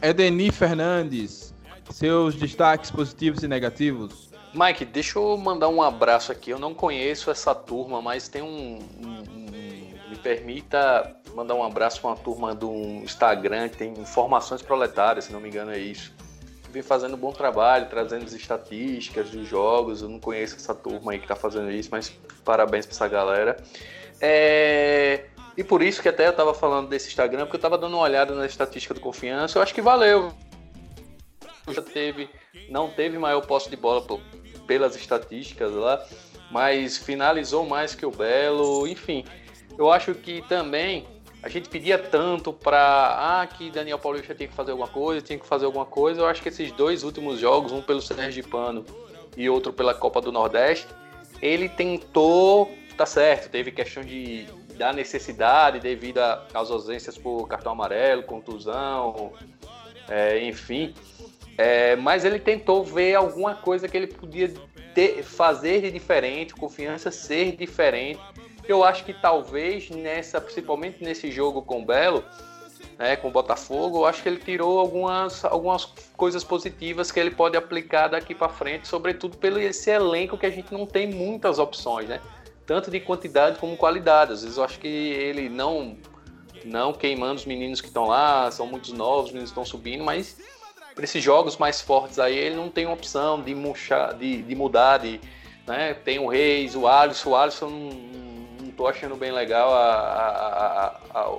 [0.00, 1.54] Edeni Fernandes,
[1.90, 4.30] seus destaques positivos e negativos?
[4.54, 6.50] Mike, deixa eu mandar um abraço aqui.
[6.50, 8.78] Eu não conheço essa turma, mas tem um.
[9.04, 9.48] um, um
[10.08, 15.32] me permita mandar um abraço para uma turma do Instagram que tem informações proletárias, se
[15.32, 16.14] não me engano é isso.
[16.78, 20.02] Vem fazendo um bom trabalho, trazendo as estatísticas dos jogos.
[20.02, 22.10] Eu não conheço essa turma aí que tá fazendo isso, mas
[22.44, 23.56] parabéns pra essa galera.
[24.20, 25.26] É...
[25.56, 28.02] E por isso que até eu tava falando desse Instagram, porque eu tava dando uma
[28.02, 29.58] olhada na estatística do confiança.
[29.58, 30.32] Eu acho que valeu.
[31.68, 32.30] Já teve,
[32.70, 34.06] não teve maior posse de bola
[34.66, 36.02] pelas estatísticas lá,
[36.50, 38.86] mas finalizou mais que o Belo.
[38.86, 39.24] Enfim,
[39.76, 41.06] eu acho que também
[41.48, 45.38] a gente pedia tanto para ah, que Daniel Paulista tinha que fazer alguma coisa, tinha
[45.38, 46.20] que fazer alguma coisa.
[46.20, 48.00] Eu acho que esses dois últimos jogos, um pelo
[48.50, 48.84] Pano
[49.34, 50.86] e outro pela Copa do Nordeste,
[51.40, 58.22] ele tentou, tá certo, teve questão de da necessidade devido às ausências por cartão amarelo,
[58.22, 59.32] contusão,
[60.08, 60.94] é, enfim.
[61.56, 64.52] É, mas ele tentou ver alguma coisa que ele podia
[64.94, 68.20] ter, fazer de diferente, confiança ser diferente
[68.72, 72.24] eu acho que talvez nessa, principalmente nesse jogo com o Belo,
[72.98, 75.84] né, com o Botafogo, eu acho que ele tirou algumas, algumas
[76.16, 80.50] coisas positivas que ele pode aplicar daqui para frente, sobretudo pelo esse elenco que a
[80.50, 82.20] gente não tem muitas opções, né?
[82.66, 84.32] Tanto de quantidade como qualidade.
[84.32, 85.96] Às vezes eu acho que ele não
[86.64, 90.36] não queimando os meninos que estão lá, são muitos novos, os meninos estão subindo, mas
[90.92, 94.98] para esses jogos mais fortes aí ele não tem opção de, murchar, de, de mudar,
[94.98, 95.20] de,
[95.66, 95.94] né?
[95.94, 98.27] Tem o Reis, o Alisson, o Alisson não,
[98.78, 101.38] tô achando bem legal a, a, a,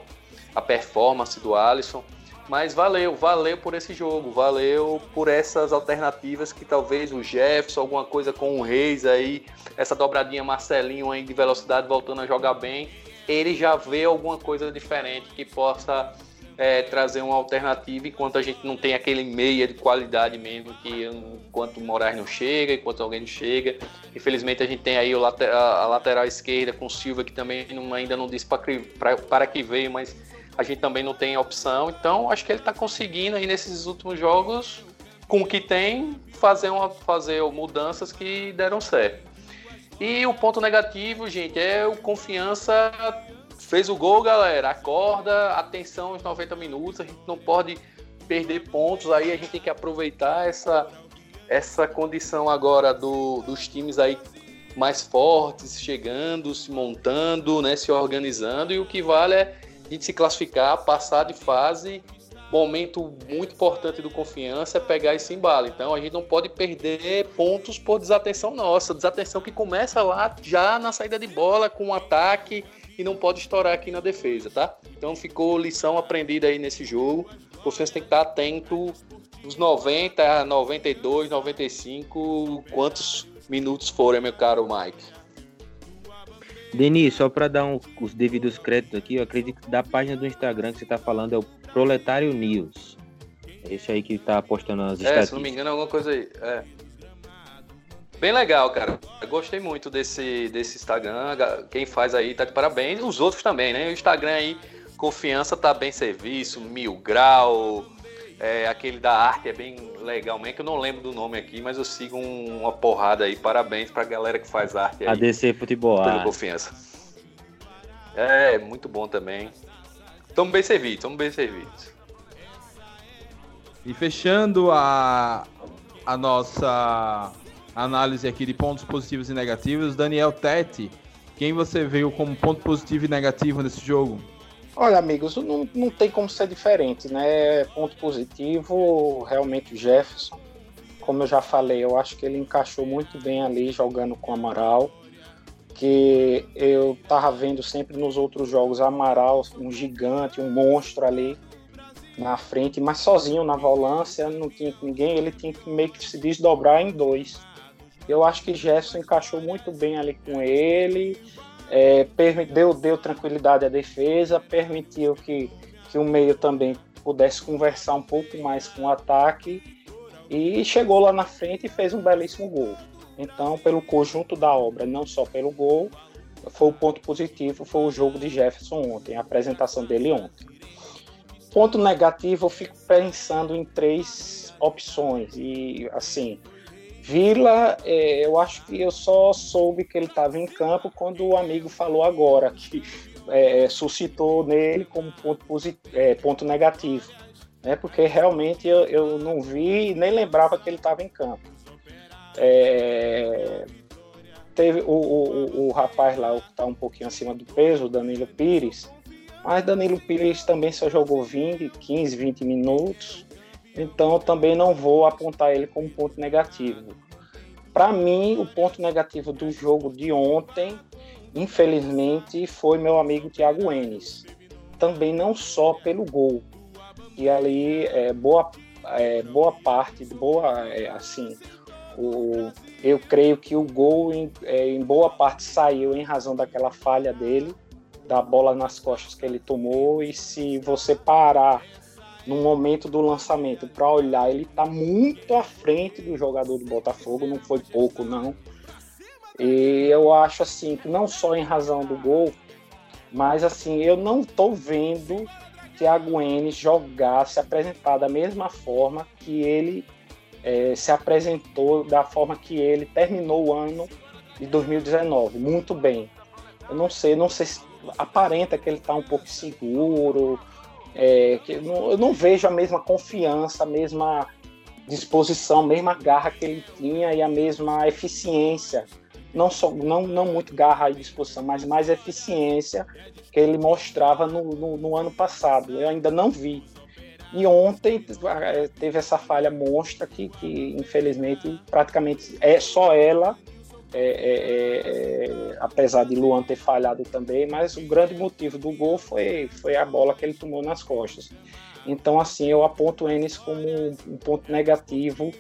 [0.56, 2.04] a, performance do Alisson.
[2.49, 8.04] Mas valeu, valeu por esse jogo, valeu por essas alternativas que talvez o Jefferson, alguma
[8.04, 9.45] coisa com o Reis aí,
[9.78, 12.89] essa dobradinha Marcelinho aí de velocidade voltando a jogar bem,
[13.28, 16.12] ele já vê alguma coisa diferente que possa
[16.60, 21.06] é, trazer uma alternativa enquanto a gente não tem aquele meia de qualidade mesmo, que
[21.06, 23.78] enquanto o Moraes não chega, enquanto alguém não chega.
[24.13, 27.65] Infelizmente a gente tem aí o lateral, a lateral esquerda com o Silva, que também
[27.72, 30.13] não, ainda não disse para que veio, mas
[30.58, 31.89] a gente também não tem opção.
[31.89, 34.84] Então acho que ele está conseguindo aí nesses últimos jogos,
[35.30, 39.30] com o que tem, fazer, uma, fazer mudanças que deram certo.
[39.98, 42.91] E o ponto negativo, gente, é o confiança
[43.60, 44.69] Fez o gol, galera.
[44.69, 47.00] Acorda, atenção os 90 minutos.
[47.02, 47.78] A gente não pode
[48.28, 49.12] perder pontos.
[49.12, 50.88] Aí a gente tem que aproveitar essa,
[51.48, 54.17] essa condição agora do, dos times aí
[54.76, 58.72] mais fortes, chegando, se montando, né, se organizando.
[58.72, 62.02] E o que vale é a gente se classificar, passar de fase.
[62.52, 65.67] Momento muito importante do confiança é pegar esse embalo.
[65.67, 68.93] Então a gente não pode perder pontos por desatenção nossa.
[68.93, 72.63] Desatenção que começa lá já na saída de bola, com um ataque
[72.99, 74.77] e não pode estourar aqui na defesa, tá?
[74.97, 77.29] Então ficou lição aprendida aí nesse jogo.
[77.55, 78.93] O Confiança tem que estar atento
[79.41, 85.01] dos 90, 92, 95, quantos minutos forem, meu caro Mike.
[86.73, 90.27] Denis, só para dar um, os devidos créditos aqui, eu acredito que da página do
[90.27, 92.97] Instagram que você está falando é o Proletário News.
[93.69, 96.29] Esse aí que está postando as é, se não me engano, é alguma coisa aí.
[96.41, 96.63] É.
[98.19, 98.99] Bem legal, cara.
[99.21, 101.38] Eu gostei muito desse, desse Instagram.
[101.71, 103.01] Quem faz aí tá de parabéns.
[103.01, 103.88] Os outros também, né?
[103.88, 104.58] O Instagram aí,
[104.97, 107.86] confiança tá bem serviço, mil grau.
[108.38, 111.62] É, aquele da arte é bem legal mesmo, que eu não lembro do nome aqui,
[111.62, 113.36] mas eu sigo um, uma porrada aí.
[113.36, 115.10] Parabéns pra galera que faz arte aí.
[115.10, 116.73] ADC Futebol Pela confiança.
[118.15, 119.49] É, muito bom também.
[120.36, 121.93] Tamo bem servidos, tamo bem servidos.
[123.86, 125.45] E fechando a,
[126.05, 127.32] a nossa
[127.84, 129.96] análise aqui de pontos positivos e negativos.
[129.96, 130.89] Daniel Tete,
[131.38, 134.20] quem você veio como ponto positivo e negativo nesse jogo?
[134.76, 137.65] Olha, amigos, não, não tem como ser diferente, né?
[137.76, 140.39] Ponto positivo, realmente o Jefferson.
[141.02, 144.92] Como eu já falei, eu acho que ele encaixou muito bem ali jogando com Amaral.
[145.74, 151.38] Que eu tava vendo sempre nos outros jogos Amaral, um gigante, um monstro ali
[152.18, 156.18] na frente, mas sozinho na volância, não tinha ninguém, ele tinha que meio que se
[156.18, 157.39] desdobrar em dois.
[158.10, 161.15] Eu acho que Jefferson encaixou muito bem ali com ele,
[161.69, 162.08] é,
[162.52, 165.48] deu, deu tranquilidade à defesa, permitiu que,
[165.91, 169.62] que o meio também pudesse conversar um pouco mais com o ataque
[170.28, 172.76] e chegou lá na frente e fez um belíssimo gol.
[173.15, 175.91] Então, pelo conjunto da obra, não só pelo gol,
[176.48, 180.48] foi o ponto positivo, foi o jogo de Jefferson ontem, a apresentação dele ontem.
[181.54, 186.40] Ponto negativo, eu fico pensando em três opções e assim,
[187.10, 191.35] Vila, é, eu acho que eu só soube que ele estava em campo quando o
[191.35, 192.83] amigo falou agora, que
[193.27, 195.43] é, suscitou nele como ponto,
[195.91, 197.12] é, ponto negativo.
[197.63, 197.75] Né?
[197.75, 201.49] Porque realmente eu, eu não vi nem lembrava que ele estava em campo.
[202.37, 203.65] É,
[204.53, 207.89] teve o, o, o, rapaz lá, o que está um pouquinho acima do peso, o
[207.89, 208.87] Danilo Pires,
[209.43, 213.25] mas Danilo Pires também só jogou 20, 15, 20 minutos
[213.76, 216.96] então eu também não vou apontar ele como ponto negativo.
[217.74, 220.78] Para mim, o ponto negativo do jogo de ontem,
[221.36, 224.26] infelizmente, foi meu amigo Thiago Enes.
[224.78, 226.42] Também não só pelo gol,
[227.17, 228.50] e ali é, boa,
[228.86, 231.38] é, boa parte, boa, é, assim,
[231.98, 232.52] o,
[232.82, 237.12] eu creio que o gol em, é, em boa parte saiu em razão daquela falha
[237.12, 237.54] dele,
[238.08, 241.62] da bola nas costas que ele tomou, e se você parar
[242.30, 247.25] no momento do lançamento para olhar, ele está muito à frente do jogador do Botafogo,
[247.25, 248.36] não foi pouco não.
[249.40, 252.32] E eu acho assim que não só em razão do gol,
[253.12, 255.25] mas assim, eu não estou vendo
[255.75, 259.84] Thiago Enes jogar, se apresentar da mesma forma que ele
[260.44, 263.90] é, se apresentou, da forma que ele terminou o ano
[264.40, 266.08] de 2019, muito bem.
[266.69, 267.62] Eu não sei, não sei se
[267.98, 270.40] aparenta que ele está um pouco seguro,
[270.96, 274.27] é, que não, eu não vejo a mesma confiança, a mesma
[274.87, 278.85] disposição, a mesma garra que ele tinha e a mesma eficiência.
[279.33, 282.87] Não, só, não, não muito garra e disposição, mas mais eficiência
[283.31, 285.79] que ele mostrava no, no, no ano passado.
[285.79, 286.63] Eu ainda não vi.
[287.31, 288.04] E ontem
[288.42, 293.37] é, teve essa falha monstra que, que infelizmente, praticamente é só ela
[293.94, 298.71] é, é, é, é, apesar de Luan ter falhado também, mas o grande motivo do
[298.71, 301.31] gol foi, foi a bola que ele tomou nas costas.
[301.87, 303.62] Então, assim, eu aponto o Enes como
[304.08, 305.31] um ponto negativo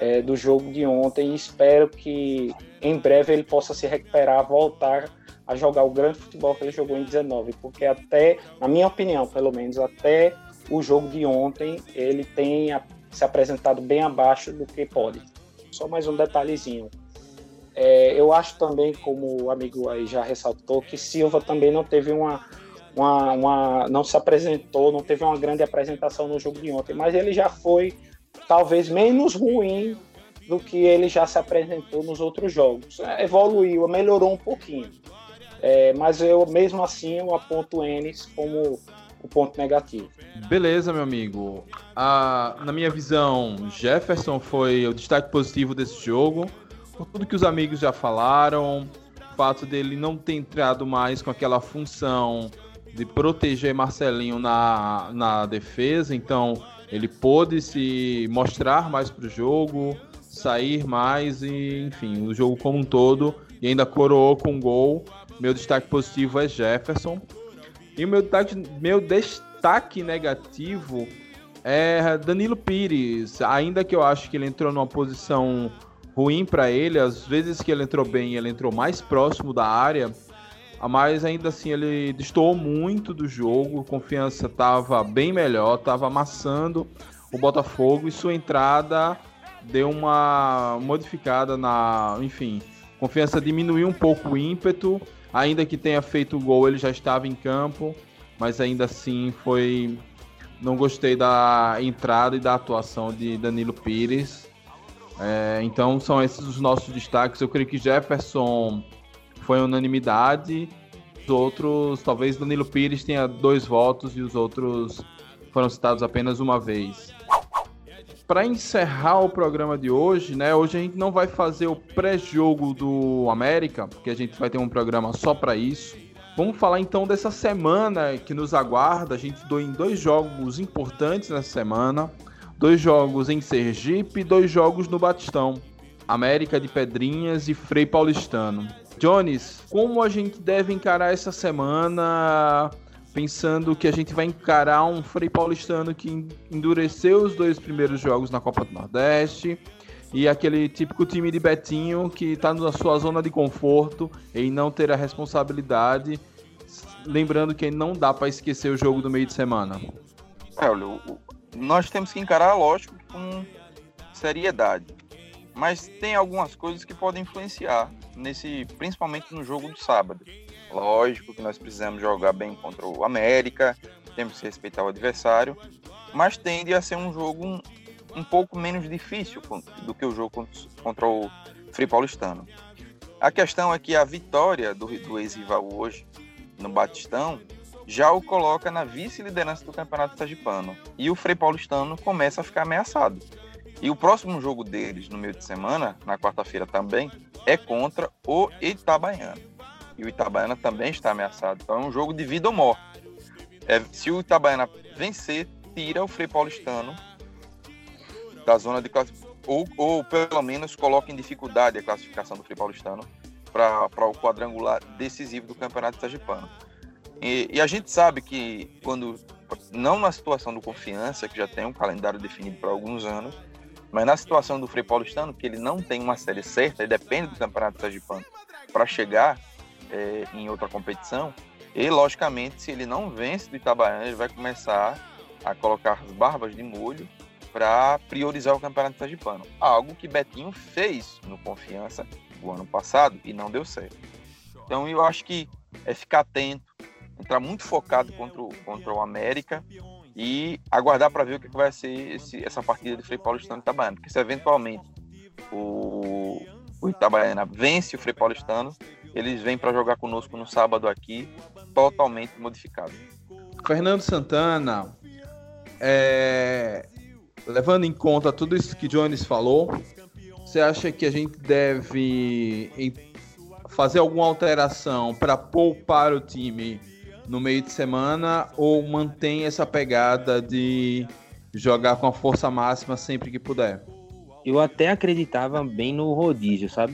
[0.00, 5.08] é, do jogo de ontem e espero que em breve ele possa se recuperar, voltar
[5.46, 9.26] a jogar o grande futebol que ele jogou em 19, porque até, na minha opinião,
[9.26, 10.34] pelo menos, até
[10.70, 12.70] o jogo de ontem, ele tem
[13.10, 15.22] se apresentado bem abaixo do que pode.
[15.70, 16.90] Só mais um detalhezinho.
[17.74, 22.12] É, eu acho também, como o amigo aí já ressaltou, que Silva também não teve
[22.12, 22.44] uma,
[22.94, 27.14] uma, uma, não se apresentou, não teve uma grande apresentação no jogo de ontem, mas
[27.14, 27.94] ele já foi
[28.46, 29.96] talvez menos ruim
[30.48, 33.00] do que ele já se apresentou nos outros jogos.
[33.00, 34.90] É, evoluiu, melhorou um pouquinho.
[35.62, 38.78] É, mas eu mesmo assim eu aponto Enes como
[39.22, 40.10] o ponto negativo.
[40.48, 41.64] Beleza, meu amigo.
[41.94, 46.50] Ah, na minha visão, Jefferson foi o destaque positivo desse jogo
[47.02, 48.88] por tudo que os amigos já falaram,
[49.32, 52.50] o fato dele não ter entrado mais com aquela função
[52.94, 56.54] de proteger Marcelinho na, na defesa, então
[56.90, 62.78] ele pôde se mostrar mais para o jogo, sair mais e, enfim, o jogo como
[62.78, 65.04] um todo e ainda coroou com um gol.
[65.40, 67.20] Meu destaque positivo é Jefferson.
[67.96, 71.08] E meu destaque, meu destaque negativo
[71.64, 75.70] é Danilo Pires, ainda que eu acho que ele entrou numa posição
[76.16, 76.98] ruim para ele.
[76.98, 80.12] Às vezes que ele entrou bem, ele entrou mais próximo da área,
[80.88, 83.84] mas ainda assim ele destoou muito do jogo.
[83.84, 86.86] Confiança estava bem melhor, estava amassando
[87.32, 89.18] o Botafogo e sua entrada
[89.64, 92.60] deu uma modificada na, enfim,
[92.98, 95.00] confiança diminuiu um pouco o ímpeto.
[95.32, 97.94] Ainda que tenha feito o gol, ele já estava em campo,
[98.38, 99.98] mas ainda assim foi
[100.60, 104.48] não gostei da entrada e da atuação de Danilo Pires.
[105.24, 107.40] É, então são esses os nossos destaques.
[107.40, 108.82] Eu creio que Jefferson
[109.42, 110.68] foi unanimidade.
[111.22, 115.00] Os outros, talvez Danilo Pires tenha dois votos e os outros
[115.52, 117.14] foram citados apenas uma vez.
[118.26, 120.54] Para encerrar o programa de hoje, né?
[120.54, 124.58] Hoje a gente não vai fazer o pré-jogo do América, porque a gente vai ter
[124.58, 125.96] um programa só para isso.
[126.36, 129.14] Vamos falar então dessa semana que nos aguarda.
[129.14, 132.10] A gente deu em dois jogos importantes nessa semana
[132.62, 135.54] dois jogos em Sergipe, dois jogos no Batistão,
[136.06, 138.68] América de Pedrinhas e Frei Paulistano.
[139.00, 142.70] Jones, como a gente deve encarar essa semana,
[143.12, 148.30] pensando que a gente vai encarar um Frei Paulistano que endureceu os dois primeiros jogos
[148.30, 149.58] na Copa do Nordeste
[150.14, 154.70] e aquele típico time de Betinho que está na sua zona de conforto em não
[154.70, 156.16] ter a responsabilidade,
[157.04, 159.80] lembrando que não dá para esquecer o jogo do meio de semana.
[160.60, 161.00] É, olha,
[161.56, 163.44] nós temos que encarar, lógico, com
[164.12, 164.86] seriedade.
[165.54, 170.24] Mas tem algumas coisas que podem influenciar nesse, principalmente no jogo do sábado.
[170.70, 173.76] Lógico que nós precisamos jogar bem contra o América,
[174.16, 175.56] temos que respeitar o adversário,
[176.14, 177.60] mas tende a ser um jogo um,
[178.16, 179.42] um pouco menos difícil
[179.82, 180.48] do que o jogo
[180.82, 181.30] contra o
[181.72, 182.46] Free Paulistano.
[183.20, 186.06] A questão é que a vitória do, do ex-rival hoje
[186.58, 187.40] no Batistão
[187.86, 190.76] já o coloca na vice-liderança do Campeonato Sergipano.
[190.96, 193.18] E o Frei Paulistano começa a ficar ameaçado.
[193.80, 197.10] E o próximo jogo deles, no meio de semana, na quarta-feira também,
[197.46, 199.40] é contra o Itabaiana.
[199.98, 201.60] E o Itabaiana também está ameaçado.
[201.62, 203.02] Então é um jogo de vida ou morte.
[203.66, 206.94] É, se o Itabaiana vencer, tira o Frei Paulistano
[208.44, 212.56] da zona de classificação, ou, ou pelo menos coloca em dificuldade a classificação do Frei
[212.56, 213.04] Paulistano
[213.52, 216.48] para o quadrangular decisivo do Campeonato Sergipano.
[217.22, 219.14] E, e, a gente sabe que quando,
[219.70, 223.38] não na situação do Confiança, que já tem um calendário definido para alguns anos,
[223.92, 227.28] mas na situação do Frei Paulistano, que ele não tem uma série certa e depende
[227.28, 228.24] do Campeonato Sergipano
[228.72, 229.38] para chegar
[229.90, 231.32] é, em outra competição,
[231.74, 234.98] e logicamente, se ele não vence do Itabaiana, ele vai começar
[235.44, 237.08] a colocar as barbas de molho
[237.52, 239.46] para priorizar o Campeonato Sergipano.
[239.60, 242.06] Algo que Betinho fez no Confiança
[242.42, 243.96] o ano passado e não deu certo.
[244.64, 245.48] Então eu acho que
[245.84, 246.74] é ficar atento,
[247.18, 249.64] entrar muito focado contra o, contra o América
[250.14, 253.62] e aguardar para ver o que vai ser esse, essa partida de Frei Paulistano e
[253.62, 253.96] Itabaiana.
[253.96, 254.84] Porque se eventualmente
[255.50, 256.44] o,
[256.80, 258.74] o Itabaiana vence o Frei Paulistano,
[259.14, 261.28] eles vêm para jogar conosco no sábado aqui,
[261.74, 262.92] totalmente modificado.
[263.66, 264.96] Fernando Santana,
[265.80, 266.88] é,
[267.46, 269.70] levando em conta tudo isso que Jones falou,
[270.44, 272.92] você acha que a gente deve
[273.68, 276.80] fazer alguma alteração para poupar o time
[277.32, 281.08] no meio de semana ou mantém essa pegada de
[281.54, 283.82] jogar com a força máxima sempre que puder?
[284.44, 286.92] Eu até acreditava bem no rodízio, sabe?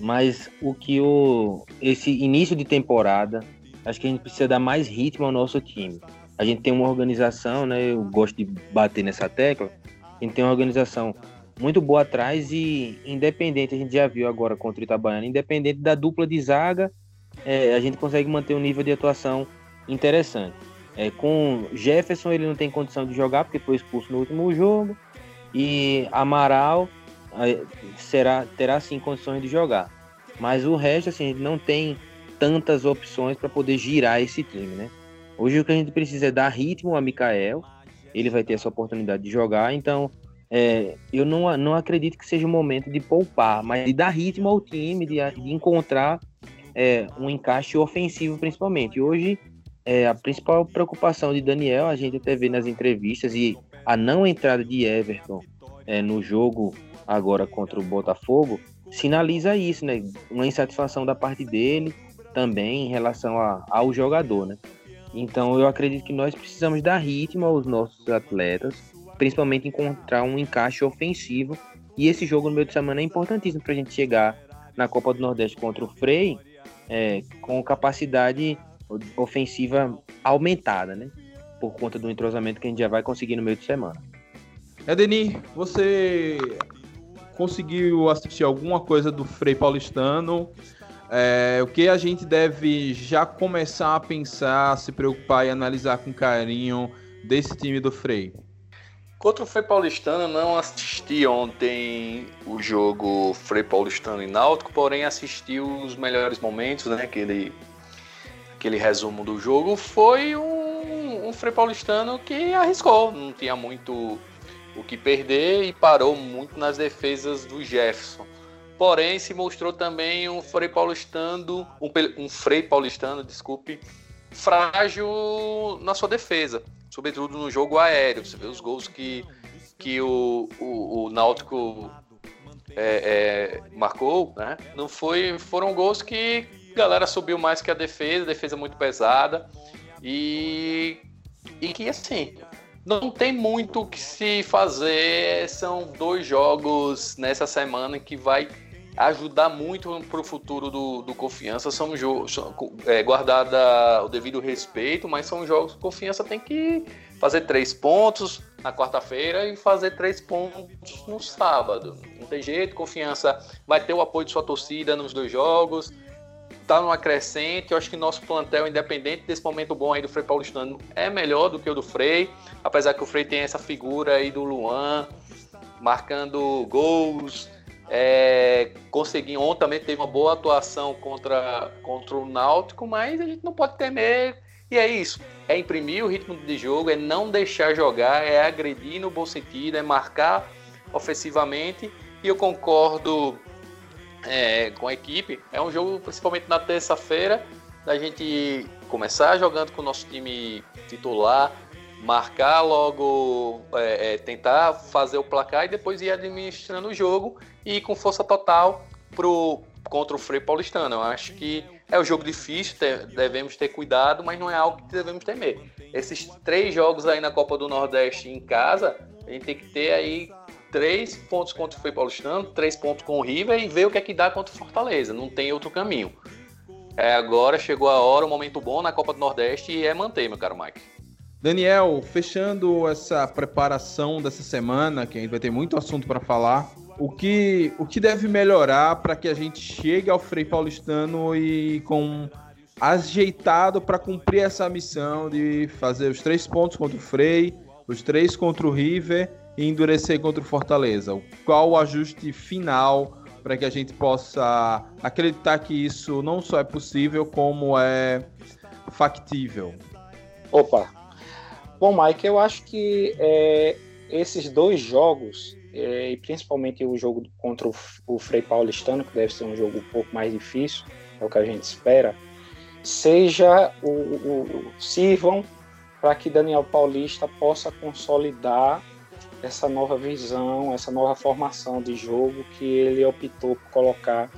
[0.00, 3.38] Mas o que o esse início de temporada,
[3.84, 6.00] acho que a gente precisa dar mais ritmo ao nosso time.
[6.36, 7.92] A gente tem uma organização, né?
[7.92, 9.70] Eu gosto de bater nessa tecla.
[10.20, 11.14] A gente tem uma organização
[11.60, 15.94] muito boa atrás e independente, a gente já viu agora contra o Itabaiana, independente da
[15.94, 16.90] dupla de zaga,
[17.44, 19.46] é, a gente consegue manter um nível de atuação
[19.88, 20.54] interessante.
[20.96, 24.96] É, com Jefferson ele não tem condição de jogar porque foi expulso no último jogo
[25.54, 26.88] e Amaral
[27.34, 27.62] é,
[27.96, 29.90] será terá sim condições de jogar.
[30.40, 31.96] Mas o resto assim, não tem
[32.38, 34.90] tantas opções para poder girar esse time, né?
[35.36, 37.62] Hoje o que a gente precisa é dar ritmo a Mikael,
[38.14, 40.10] ele vai ter essa oportunidade de jogar, então
[40.50, 44.48] é, eu não, não acredito que seja o momento de poupar, mas de dar ritmo
[44.48, 46.18] ao time, de, de encontrar
[46.74, 49.00] é, um encaixe ofensivo principalmente.
[49.00, 49.38] Hoje,
[49.88, 54.26] é, a principal preocupação de Daniel, a gente até vê nas entrevistas, e a não
[54.26, 55.40] entrada de Everton
[55.86, 56.74] é, no jogo
[57.06, 58.60] agora contra o Botafogo,
[58.90, 60.04] sinaliza isso, né?
[60.30, 61.94] Uma insatisfação da parte dele
[62.34, 64.58] também em relação a, ao jogador, né?
[65.14, 70.84] Então eu acredito que nós precisamos dar ritmo aos nossos atletas, principalmente encontrar um encaixe
[70.84, 71.56] ofensivo.
[71.96, 74.36] E esse jogo no meio de semana é importantíssimo para a gente chegar
[74.76, 76.38] na Copa do Nordeste contra o Frei
[76.88, 78.58] é, com capacidade
[79.16, 81.10] ofensiva aumentada, né?
[81.60, 84.00] Por conta do entrosamento que a gente já vai conseguir no meio de semana.
[84.86, 86.38] Edeni, você
[87.36, 90.50] conseguiu assistir alguma coisa do Frei Paulistano?
[91.10, 96.12] É, o que a gente deve já começar a pensar, se preocupar e analisar com
[96.12, 96.90] carinho
[97.24, 98.32] desse time do Frei?
[99.18, 105.58] Contra o Frei Paulistano, não assisti ontem o jogo Frei Paulistano e Náutico, porém assisti
[105.58, 107.02] os melhores momentos, né?
[107.02, 107.52] Aquele,
[108.58, 109.76] aquele resumo do jogo.
[109.76, 114.18] Foi um, um Frei Paulistano que arriscou, não tinha muito
[114.76, 118.26] o que perder e parou muito nas defesas do Jefferson.
[118.76, 123.80] Porém, se mostrou também um Frei Paulistano, um, um Frei Paulistano, desculpe,
[124.30, 128.24] frágil na sua defesa sobretudo no jogo aéreo.
[128.24, 129.24] Você vê os gols que,
[129.78, 131.90] que o, o, o Náutico
[132.74, 134.56] é, é, marcou, né?
[134.74, 136.46] Não foi, foram gols que
[136.78, 139.50] galera subiu mais que a defesa, defesa muito pesada
[140.02, 140.98] e,
[141.60, 142.36] e que assim
[142.86, 145.46] não tem muito o que se fazer.
[145.48, 148.48] São dois jogos nessa semana que vai
[148.96, 151.70] ajudar muito para o futuro do, do Confiança.
[151.70, 152.38] São jogos,
[152.86, 156.84] é, guardada o devido respeito, mas são jogos que Confiança tem que
[157.20, 161.96] fazer três pontos na quarta-feira e fazer três pontos no sábado.
[162.18, 165.92] Não tem jeito, Confiança vai ter o apoio de sua torcida nos dois jogos.
[166.68, 170.22] Tá numa crescente, eu acho que nosso plantel, independente desse momento bom aí do Frei
[170.22, 172.28] Paulistano, é melhor do que o do Frei,
[172.62, 175.08] apesar que o Frei tem essa figura aí do Luan,
[175.80, 177.48] marcando gols,
[177.88, 183.42] é, consegui, ontem também teve uma boa atuação contra, contra o Náutico, mas a gente
[183.42, 184.36] não pode temer.
[184.70, 185.20] E é isso.
[185.48, 189.78] É imprimir o ritmo de jogo, é não deixar jogar, é agredir no bom sentido,
[189.78, 190.46] é marcar
[190.92, 191.90] ofensivamente.
[192.22, 193.38] E eu concordo
[194.24, 195.40] é, com a equipe.
[195.52, 197.44] É um jogo, principalmente na terça-feira,
[197.84, 201.52] da gente começar jogando com o nosso time titular,
[202.02, 207.76] marcar logo, é, é, tentar fazer o placar e depois ir administrando o jogo e
[207.76, 210.96] ir com força total pro, contra o Frei Paulistano.
[210.96, 212.76] Eu acho que é um jogo difícil,
[213.14, 215.58] devemos ter cuidado, mas não é algo que devemos temer.
[215.92, 218.96] Esses três jogos aí na Copa do Nordeste em casa,
[219.26, 220.30] a gente tem que ter aí
[220.70, 223.98] três pontos contra o Frei Paulistano, três pontos com o River e ver o que
[223.98, 225.12] é que dá contra o Fortaleza.
[225.12, 226.12] Não tem outro caminho.
[226.96, 229.94] É, agora chegou a hora, o um momento bom na Copa do Nordeste e é
[229.94, 230.80] manter, meu caro Mike.
[231.40, 236.68] Daniel, fechando essa preparação dessa semana, que a gente vai ter muito assunto para falar,
[236.98, 241.80] o que, o que deve melhorar para que a gente chegue ao Frei Paulistano e
[241.82, 242.28] com
[242.80, 247.54] ajeitado para cumprir essa missão de fazer os três pontos contra o Frei,
[247.86, 249.30] os três contra o River
[249.66, 251.20] endurecer contra o Fortaleza?
[251.44, 256.64] Qual o ajuste final para que a gente possa acreditar que isso não só é
[256.64, 258.24] possível, como é
[258.90, 259.74] factível?
[260.52, 260.88] Opa!
[261.80, 263.76] Bom, Mike, eu acho que é,
[264.10, 267.74] esses dois jogos, é, e principalmente o jogo contra o,
[268.06, 270.84] o Frei Paulistano, que deve ser um jogo um pouco mais difícil,
[271.20, 272.14] é o que a gente espera,
[272.82, 275.44] seja o, o sirvam
[276.00, 278.82] para que Daniel Paulista possa consolidar
[279.42, 284.30] essa nova visão, essa nova formação de jogo que ele optou por colocar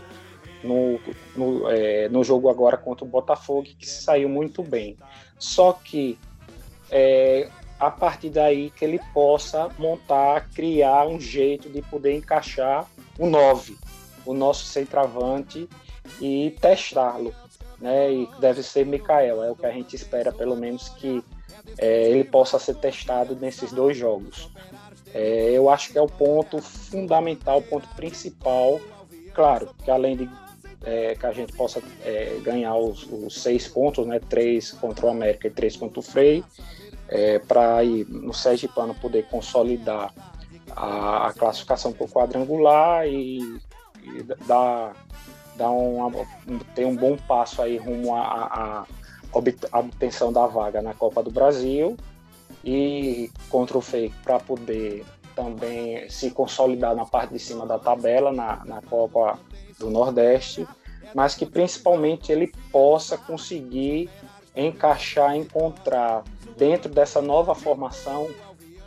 [0.62, 1.00] no,
[1.34, 4.96] no, é, no jogo agora contra o Botafogo, que saiu muito bem.
[5.38, 6.18] Só que
[6.90, 7.48] é,
[7.78, 12.86] a partir daí que ele possa montar, criar um jeito de poder encaixar
[13.18, 13.76] o 9,
[14.26, 15.68] o nosso centroavante,
[16.20, 17.34] e testá-lo.
[17.80, 18.12] Né?
[18.12, 21.24] E deve ser Mikael, é o que a gente espera, pelo menos, que
[21.78, 24.50] é, ele possa ser testado nesses dois jogos.
[25.14, 28.80] É, eu acho que é o ponto fundamental, o ponto principal.
[29.34, 30.30] Claro, que além de
[30.84, 35.10] é, que a gente possa é, ganhar os, os, seis pontos, né, três contra o
[35.10, 36.42] América e três contra o Frei,
[37.08, 40.12] é, para ir no Sergipano poder consolidar
[40.74, 43.38] a, a classificação o quadrangular e,
[44.02, 44.94] e dar,
[45.56, 46.10] dar um,
[46.74, 48.86] ter um bom passo aí rumo à
[49.72, 51.96] obtenção da vaga na Copa do Brasil
[52.64, 55.04] e contra o Fake para poder
[55.34, 59.38] também se consolidar na parte de cima da tabela, na, na Copa
[59.78, 60.66] do Nordeste,
[61.14, 64.10] mas que principalmente ele possa conseguir
[64.54, 66.24] encaixar, encontrar
[66.56, 68.28] dentro dessa nova formação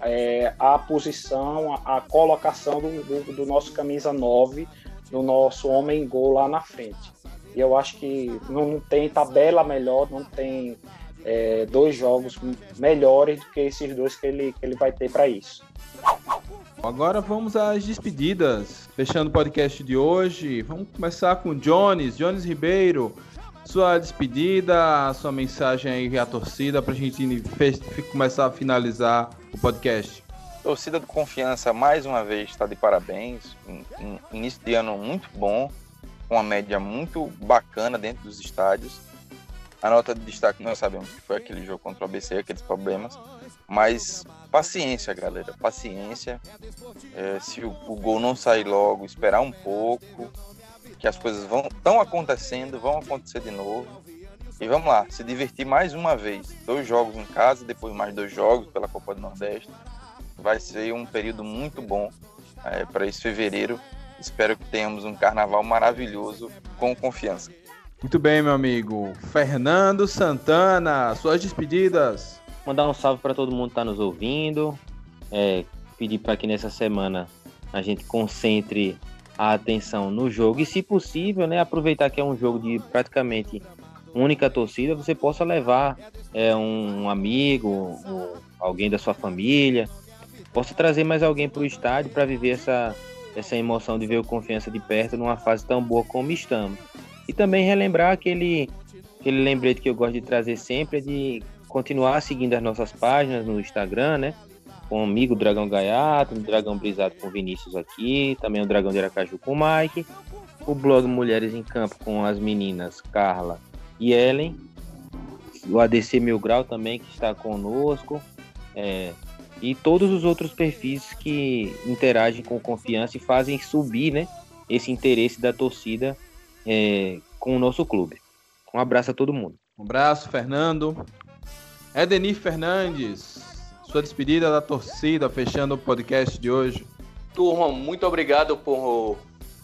[0.02, 4.68] é, a posição, a, a colocação do, do, do, nosso camisa 9,
[5.10, 7.12] do nosso homem gol lá na frente.
[7.56, 10.78] E eu acho que não, não tem tabela melhor, não tem
[11.26, 12.38] é, dois jogos
[12.78, 15.64] melhores do que esses dois que ele, que ele vai ter para isso.
[16.82, 18.90] Agora vamos às despedidas.
[18.96, 23.16] Fechando o podcast de hoje, vamos começar com Jones, Jones Ribeiro.
[23.66, 27.42] Sua despedida, sua mensagem aí à torcida para a gente
[28.12, 30.22] começar a finalizar o podcast.
[30.62, 33.56] Torcida do Confiança mais uma vez está de parabéns.
[33.68, 35.72] Um, um início de ano muito bom,
[36.28, 39.03] com uma média muito bacana dentro dos estádios
[39.84, 43.20] a nota de destaque nós sabemos que foi aquele jogo contra o ABC, aqueles problemas.
[43.68, 45.54] Mas paciência, galera.
[45.60, 46.40] Paciência.
[47.14, 50.32] É, se o, o, gol não sair logo, esperar um pouco.
[50.98, 54.02] Que as coisas vão estão acontecendo, vão acontecer de novo.
[54.62, 56.48] E vamos lá, se divertir mais uma vez.
[56.66, 59.70] Dois jogos em casa, depois mais dois jogos pela Copa do Nordeste.
[60.38, 62.10] Vai ser um período muito bom
[62.64, 63.78] é, para esse fevereiro.
[64.18, 67.52] Espero que tenhamos um carnaval maravilhoso com confiança.
[68.04, 69.14] Muito bem, meu amigo.
[69.32, 72.38] Fernando Santana, suas despedidas.
[72.68, 74.78] Mandar um salve para todo mundo que está nos ouvindo.
[75.32, 75.64] É,
[75.98, 77.30] pedir para que nessa semana
[77.72, 78.98] a gente concentre
[79.38, 83.62] a atenção no jogo e, se possível, né, aproveitar que é um jogo de praticamente
[84.14, 85.98] única torcida, você possa levar
[86.34, 89.88] é, um amigo, um, alguém da sua família,
[90.52, 92.94] possa trazer mais alguém para o estádio para viver essa,
[93.34, 96.78] essa emoção de ver o Confiança de perto numa fase tão boa como estamos.
[97.28, 98.70] E também relembrar aquele,
[99.20, 103.46] aquele lembrete que eu gosto de trazer sempre é de continuar seguindo as nossas páginas
[103.46, 104.34] no Instagram, né?
[104.90, 109.00] Com o amigo Dragão Gaiato, o Dragão Brisado com Vinícius aqui, também o Dragão de
[109.00, 110.06] Aracaju com o Mike,
[110.68, 113.60] o blog Mulheres em Campo com as meninas Carla
[114.00, 114.56] e Ellen,
[115.68, 118.22] o ADC Mil Grau também que está conosco,
[118.76, 119.14] é,
[119.62, 124.28] e todos os outros perfis que interagem com confiança e fazem subir né,
[124.70, 126.18] esse interesse da torcida
[126.66, 128.22] é, com o nosso clube.
[128.74, 129.56] Um abraço a todo mundo.
[129.78, 131.06] Um abraço, Fernando.
[131.96, 133.40] Edenir Fernandes,
[133.86, 136.88] sua despedida da torcida, fechando o podcast de hoje.
[137.36, 139.18] Turma, muito obrigado por,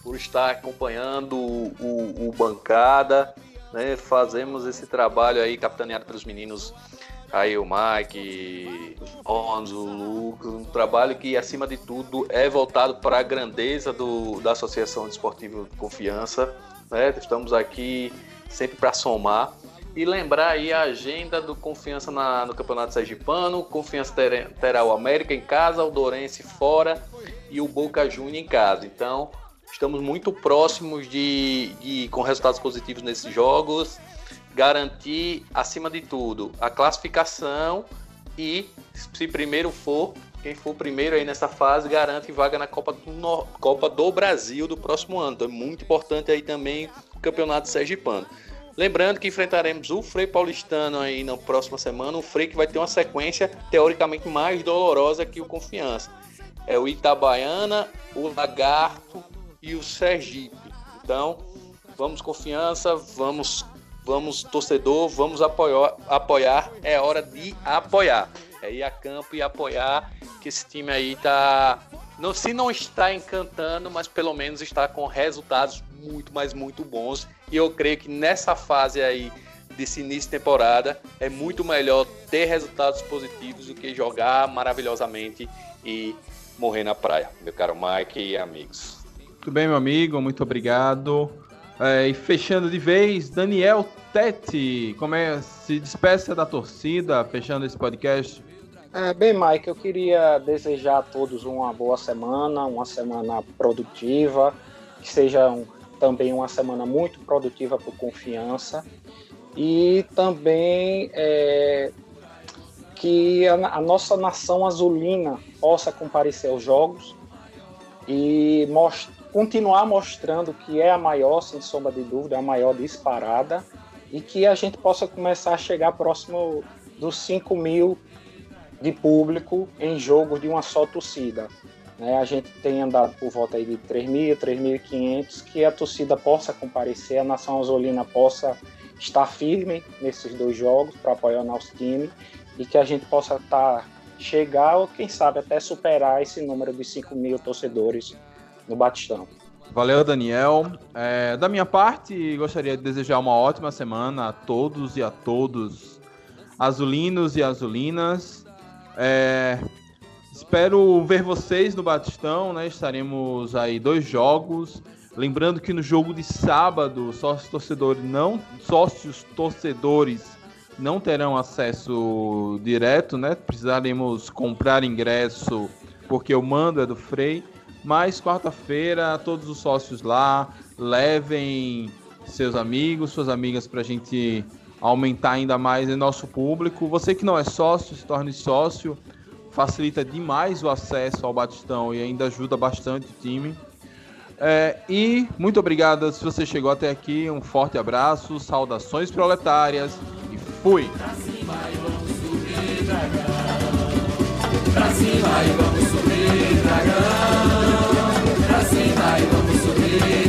[0.03, 3.33] por estar acompanhando o, o, o Bancada.
[3.73, 3.95] Né?
[3.95, 6.73] Fazemos esse trabalho aí, capitaneado pelos meninos
[7.31, 12.95] aí o Mike, o Jones, o Lucas, um trabalho que, acima de tudo, é voltado
[12.95, 16.55] para a grandeza do, da Associação Desportiva de Confiança
[16.89, 17.13] né?
[17.17, 18.11] Estamos aqui
[18.49, 19.53] sempre para somar.
[19.95, 23.63] E lembrar aí a agenda do Confiança na, no Campeonato Sergipano.
[23.63, 27.03] Confiança ter, terá o América em casa, o Dorense fora.
[27.49, 28.85] e o Boca Juniors em casa.
[28.85, 29.31] Então,
[29.71, 33.99] estamos muito próximos de, de com resultados positivos nesses jogos,
[34.53, 37.85] garantir, acima de tudo, a classificação
[38.37, 43.11] e, se primeiro for, quem for primeiro aí nessa fase garante vaga na Copa do,
[43.11, 43.45] no...
[43.59, 45.33] Copa do Brasil do próximo ano.
[45.33, 48.25] Então é muito importante aí também o Campeonato Sergipano.
[48.77, 52.79] Lembrando que enfrentaremos o Frei Paulistano aí na próxima semana, um Frei que vai ter
[52.79, 56.09] uma sequência teoricamente mais dolorosa que o Confiança.
[56.65, 59.23] É o Itabaiana, o Lagarto
[59.61, 60.55] e o Sergipe.
[61.03, 61.39] Então,
[61.97, 63.65] vamos confiança, vamos
[64.05, 68.29] vamos torcedor, vamos apoiar, apoiar, é hora de apoiar.
[68.61, 71.79] É ir a campo e apoiar que esse time aí tá
[72.19, 77.27] não se não está encantando, mas pelo menos está com resultados muito, mas muito bons.
[77.49, 79.31] E eu creio que nessa fase aí
[79.77, 85.47] desse início de temporada é muito melhor ter resultados positivos do que jogar maravilhosamente
[85.85, 86.13] e
[86.57, 87.29] morrer na praia.
[87.41, 88.97] Meu caro Mike e amigos.
[89.17, 91.31] Muito bem, meu amigo, muito obrigado.
[91.79, 97.77] É, e fechando de vez, Daniel Tete, como é, se despeça da torcida, fechando esse
[97.77, 98.43] podcast.
[98.91, 104.51] É, bem, Mike, eu queria desejar a todos uma boa semana, uma semana produtiva,
[104.99, 105.63] que seja um,
[105.99, 108.83] também uma semana muito produtiva por confiança.
[109.55, 111.91] E também é,
[112.95, 117.15] que a, a, nossa nação azulina possa comparecer aos jogos
[118.07, 118.67] e
[119.31, 123.63] continuar mostrando que é a maior, sem sombra de dúvida, a maior disparada
[124.11, 126.63] e que a gente possa começar a chegar próximo
[126.97, 127.95] dos 5 mil
[128.81, 131.47] de público em jogos de uma só torcida.
[131.97, 132.17] Né?
[132.17, 137.19] A gente tem andado por volta aí de 3.000, 3.500, que a torcida possa comparecer,
[137.19, 138.57] a nação azulina possa
[138.99, 142.09] estar firme nesses dois jogos para apoiar o nosso time
[142.57, 143.85] e que a gente possa estar, tá,
[144.17, 148.17] chegar ou quem sabe até superar esse número de 5 mil torcedores
[148.67, 149.27] no Batistão.
[149.71, 150.71] Valeu, Daniel.
[150.93, 156.01] É, da minha parte, gostaria de desejar uma ótima semana a todos e a todos,
[156.57, 158.45] azulinos e azulinas.
[159.01, 159.57] É,
[160.33, 162.67] espero ver vocês no Batistão, né?
[162.67, 164.83] Estaremos aí dois jogos.
[165.15, 170.37] Lembrando que no jogo de sábado, sócios torcedores não, sócios torcedores
[170.77, 173.35] não terão acesso direto, né?
[173.35, 175.69] Precisaremos comprar ingresso
[176.09, 177.41] porque o mando é do Frei.
[177.85, 181.89] Mas quarta-feira, todos os sócios lá, levem
[182.25, 184.43] seus amigos, suas amigas para a gente
[184.81, 186.87] aumentar ainda mais em nosso público.
[186.87, 188.97] Você que não é sócio, se torne sócio.
[189.51, 193.55] Facilita demais o acesso ao Batistão e ainda ajuda bastante o time.
[194.37, 197.29] É, e muito obrigado se você chegou até aqui.
[197.29, 199.97] Um forte abraço, saudações proletárias
[200.31, 200.89] e fui!
[200.97, 203.29] Pra cima e vamos subir, dragão.
[204.73, 204.91] Pra
[208.63, 210.28] cima e vamos subir.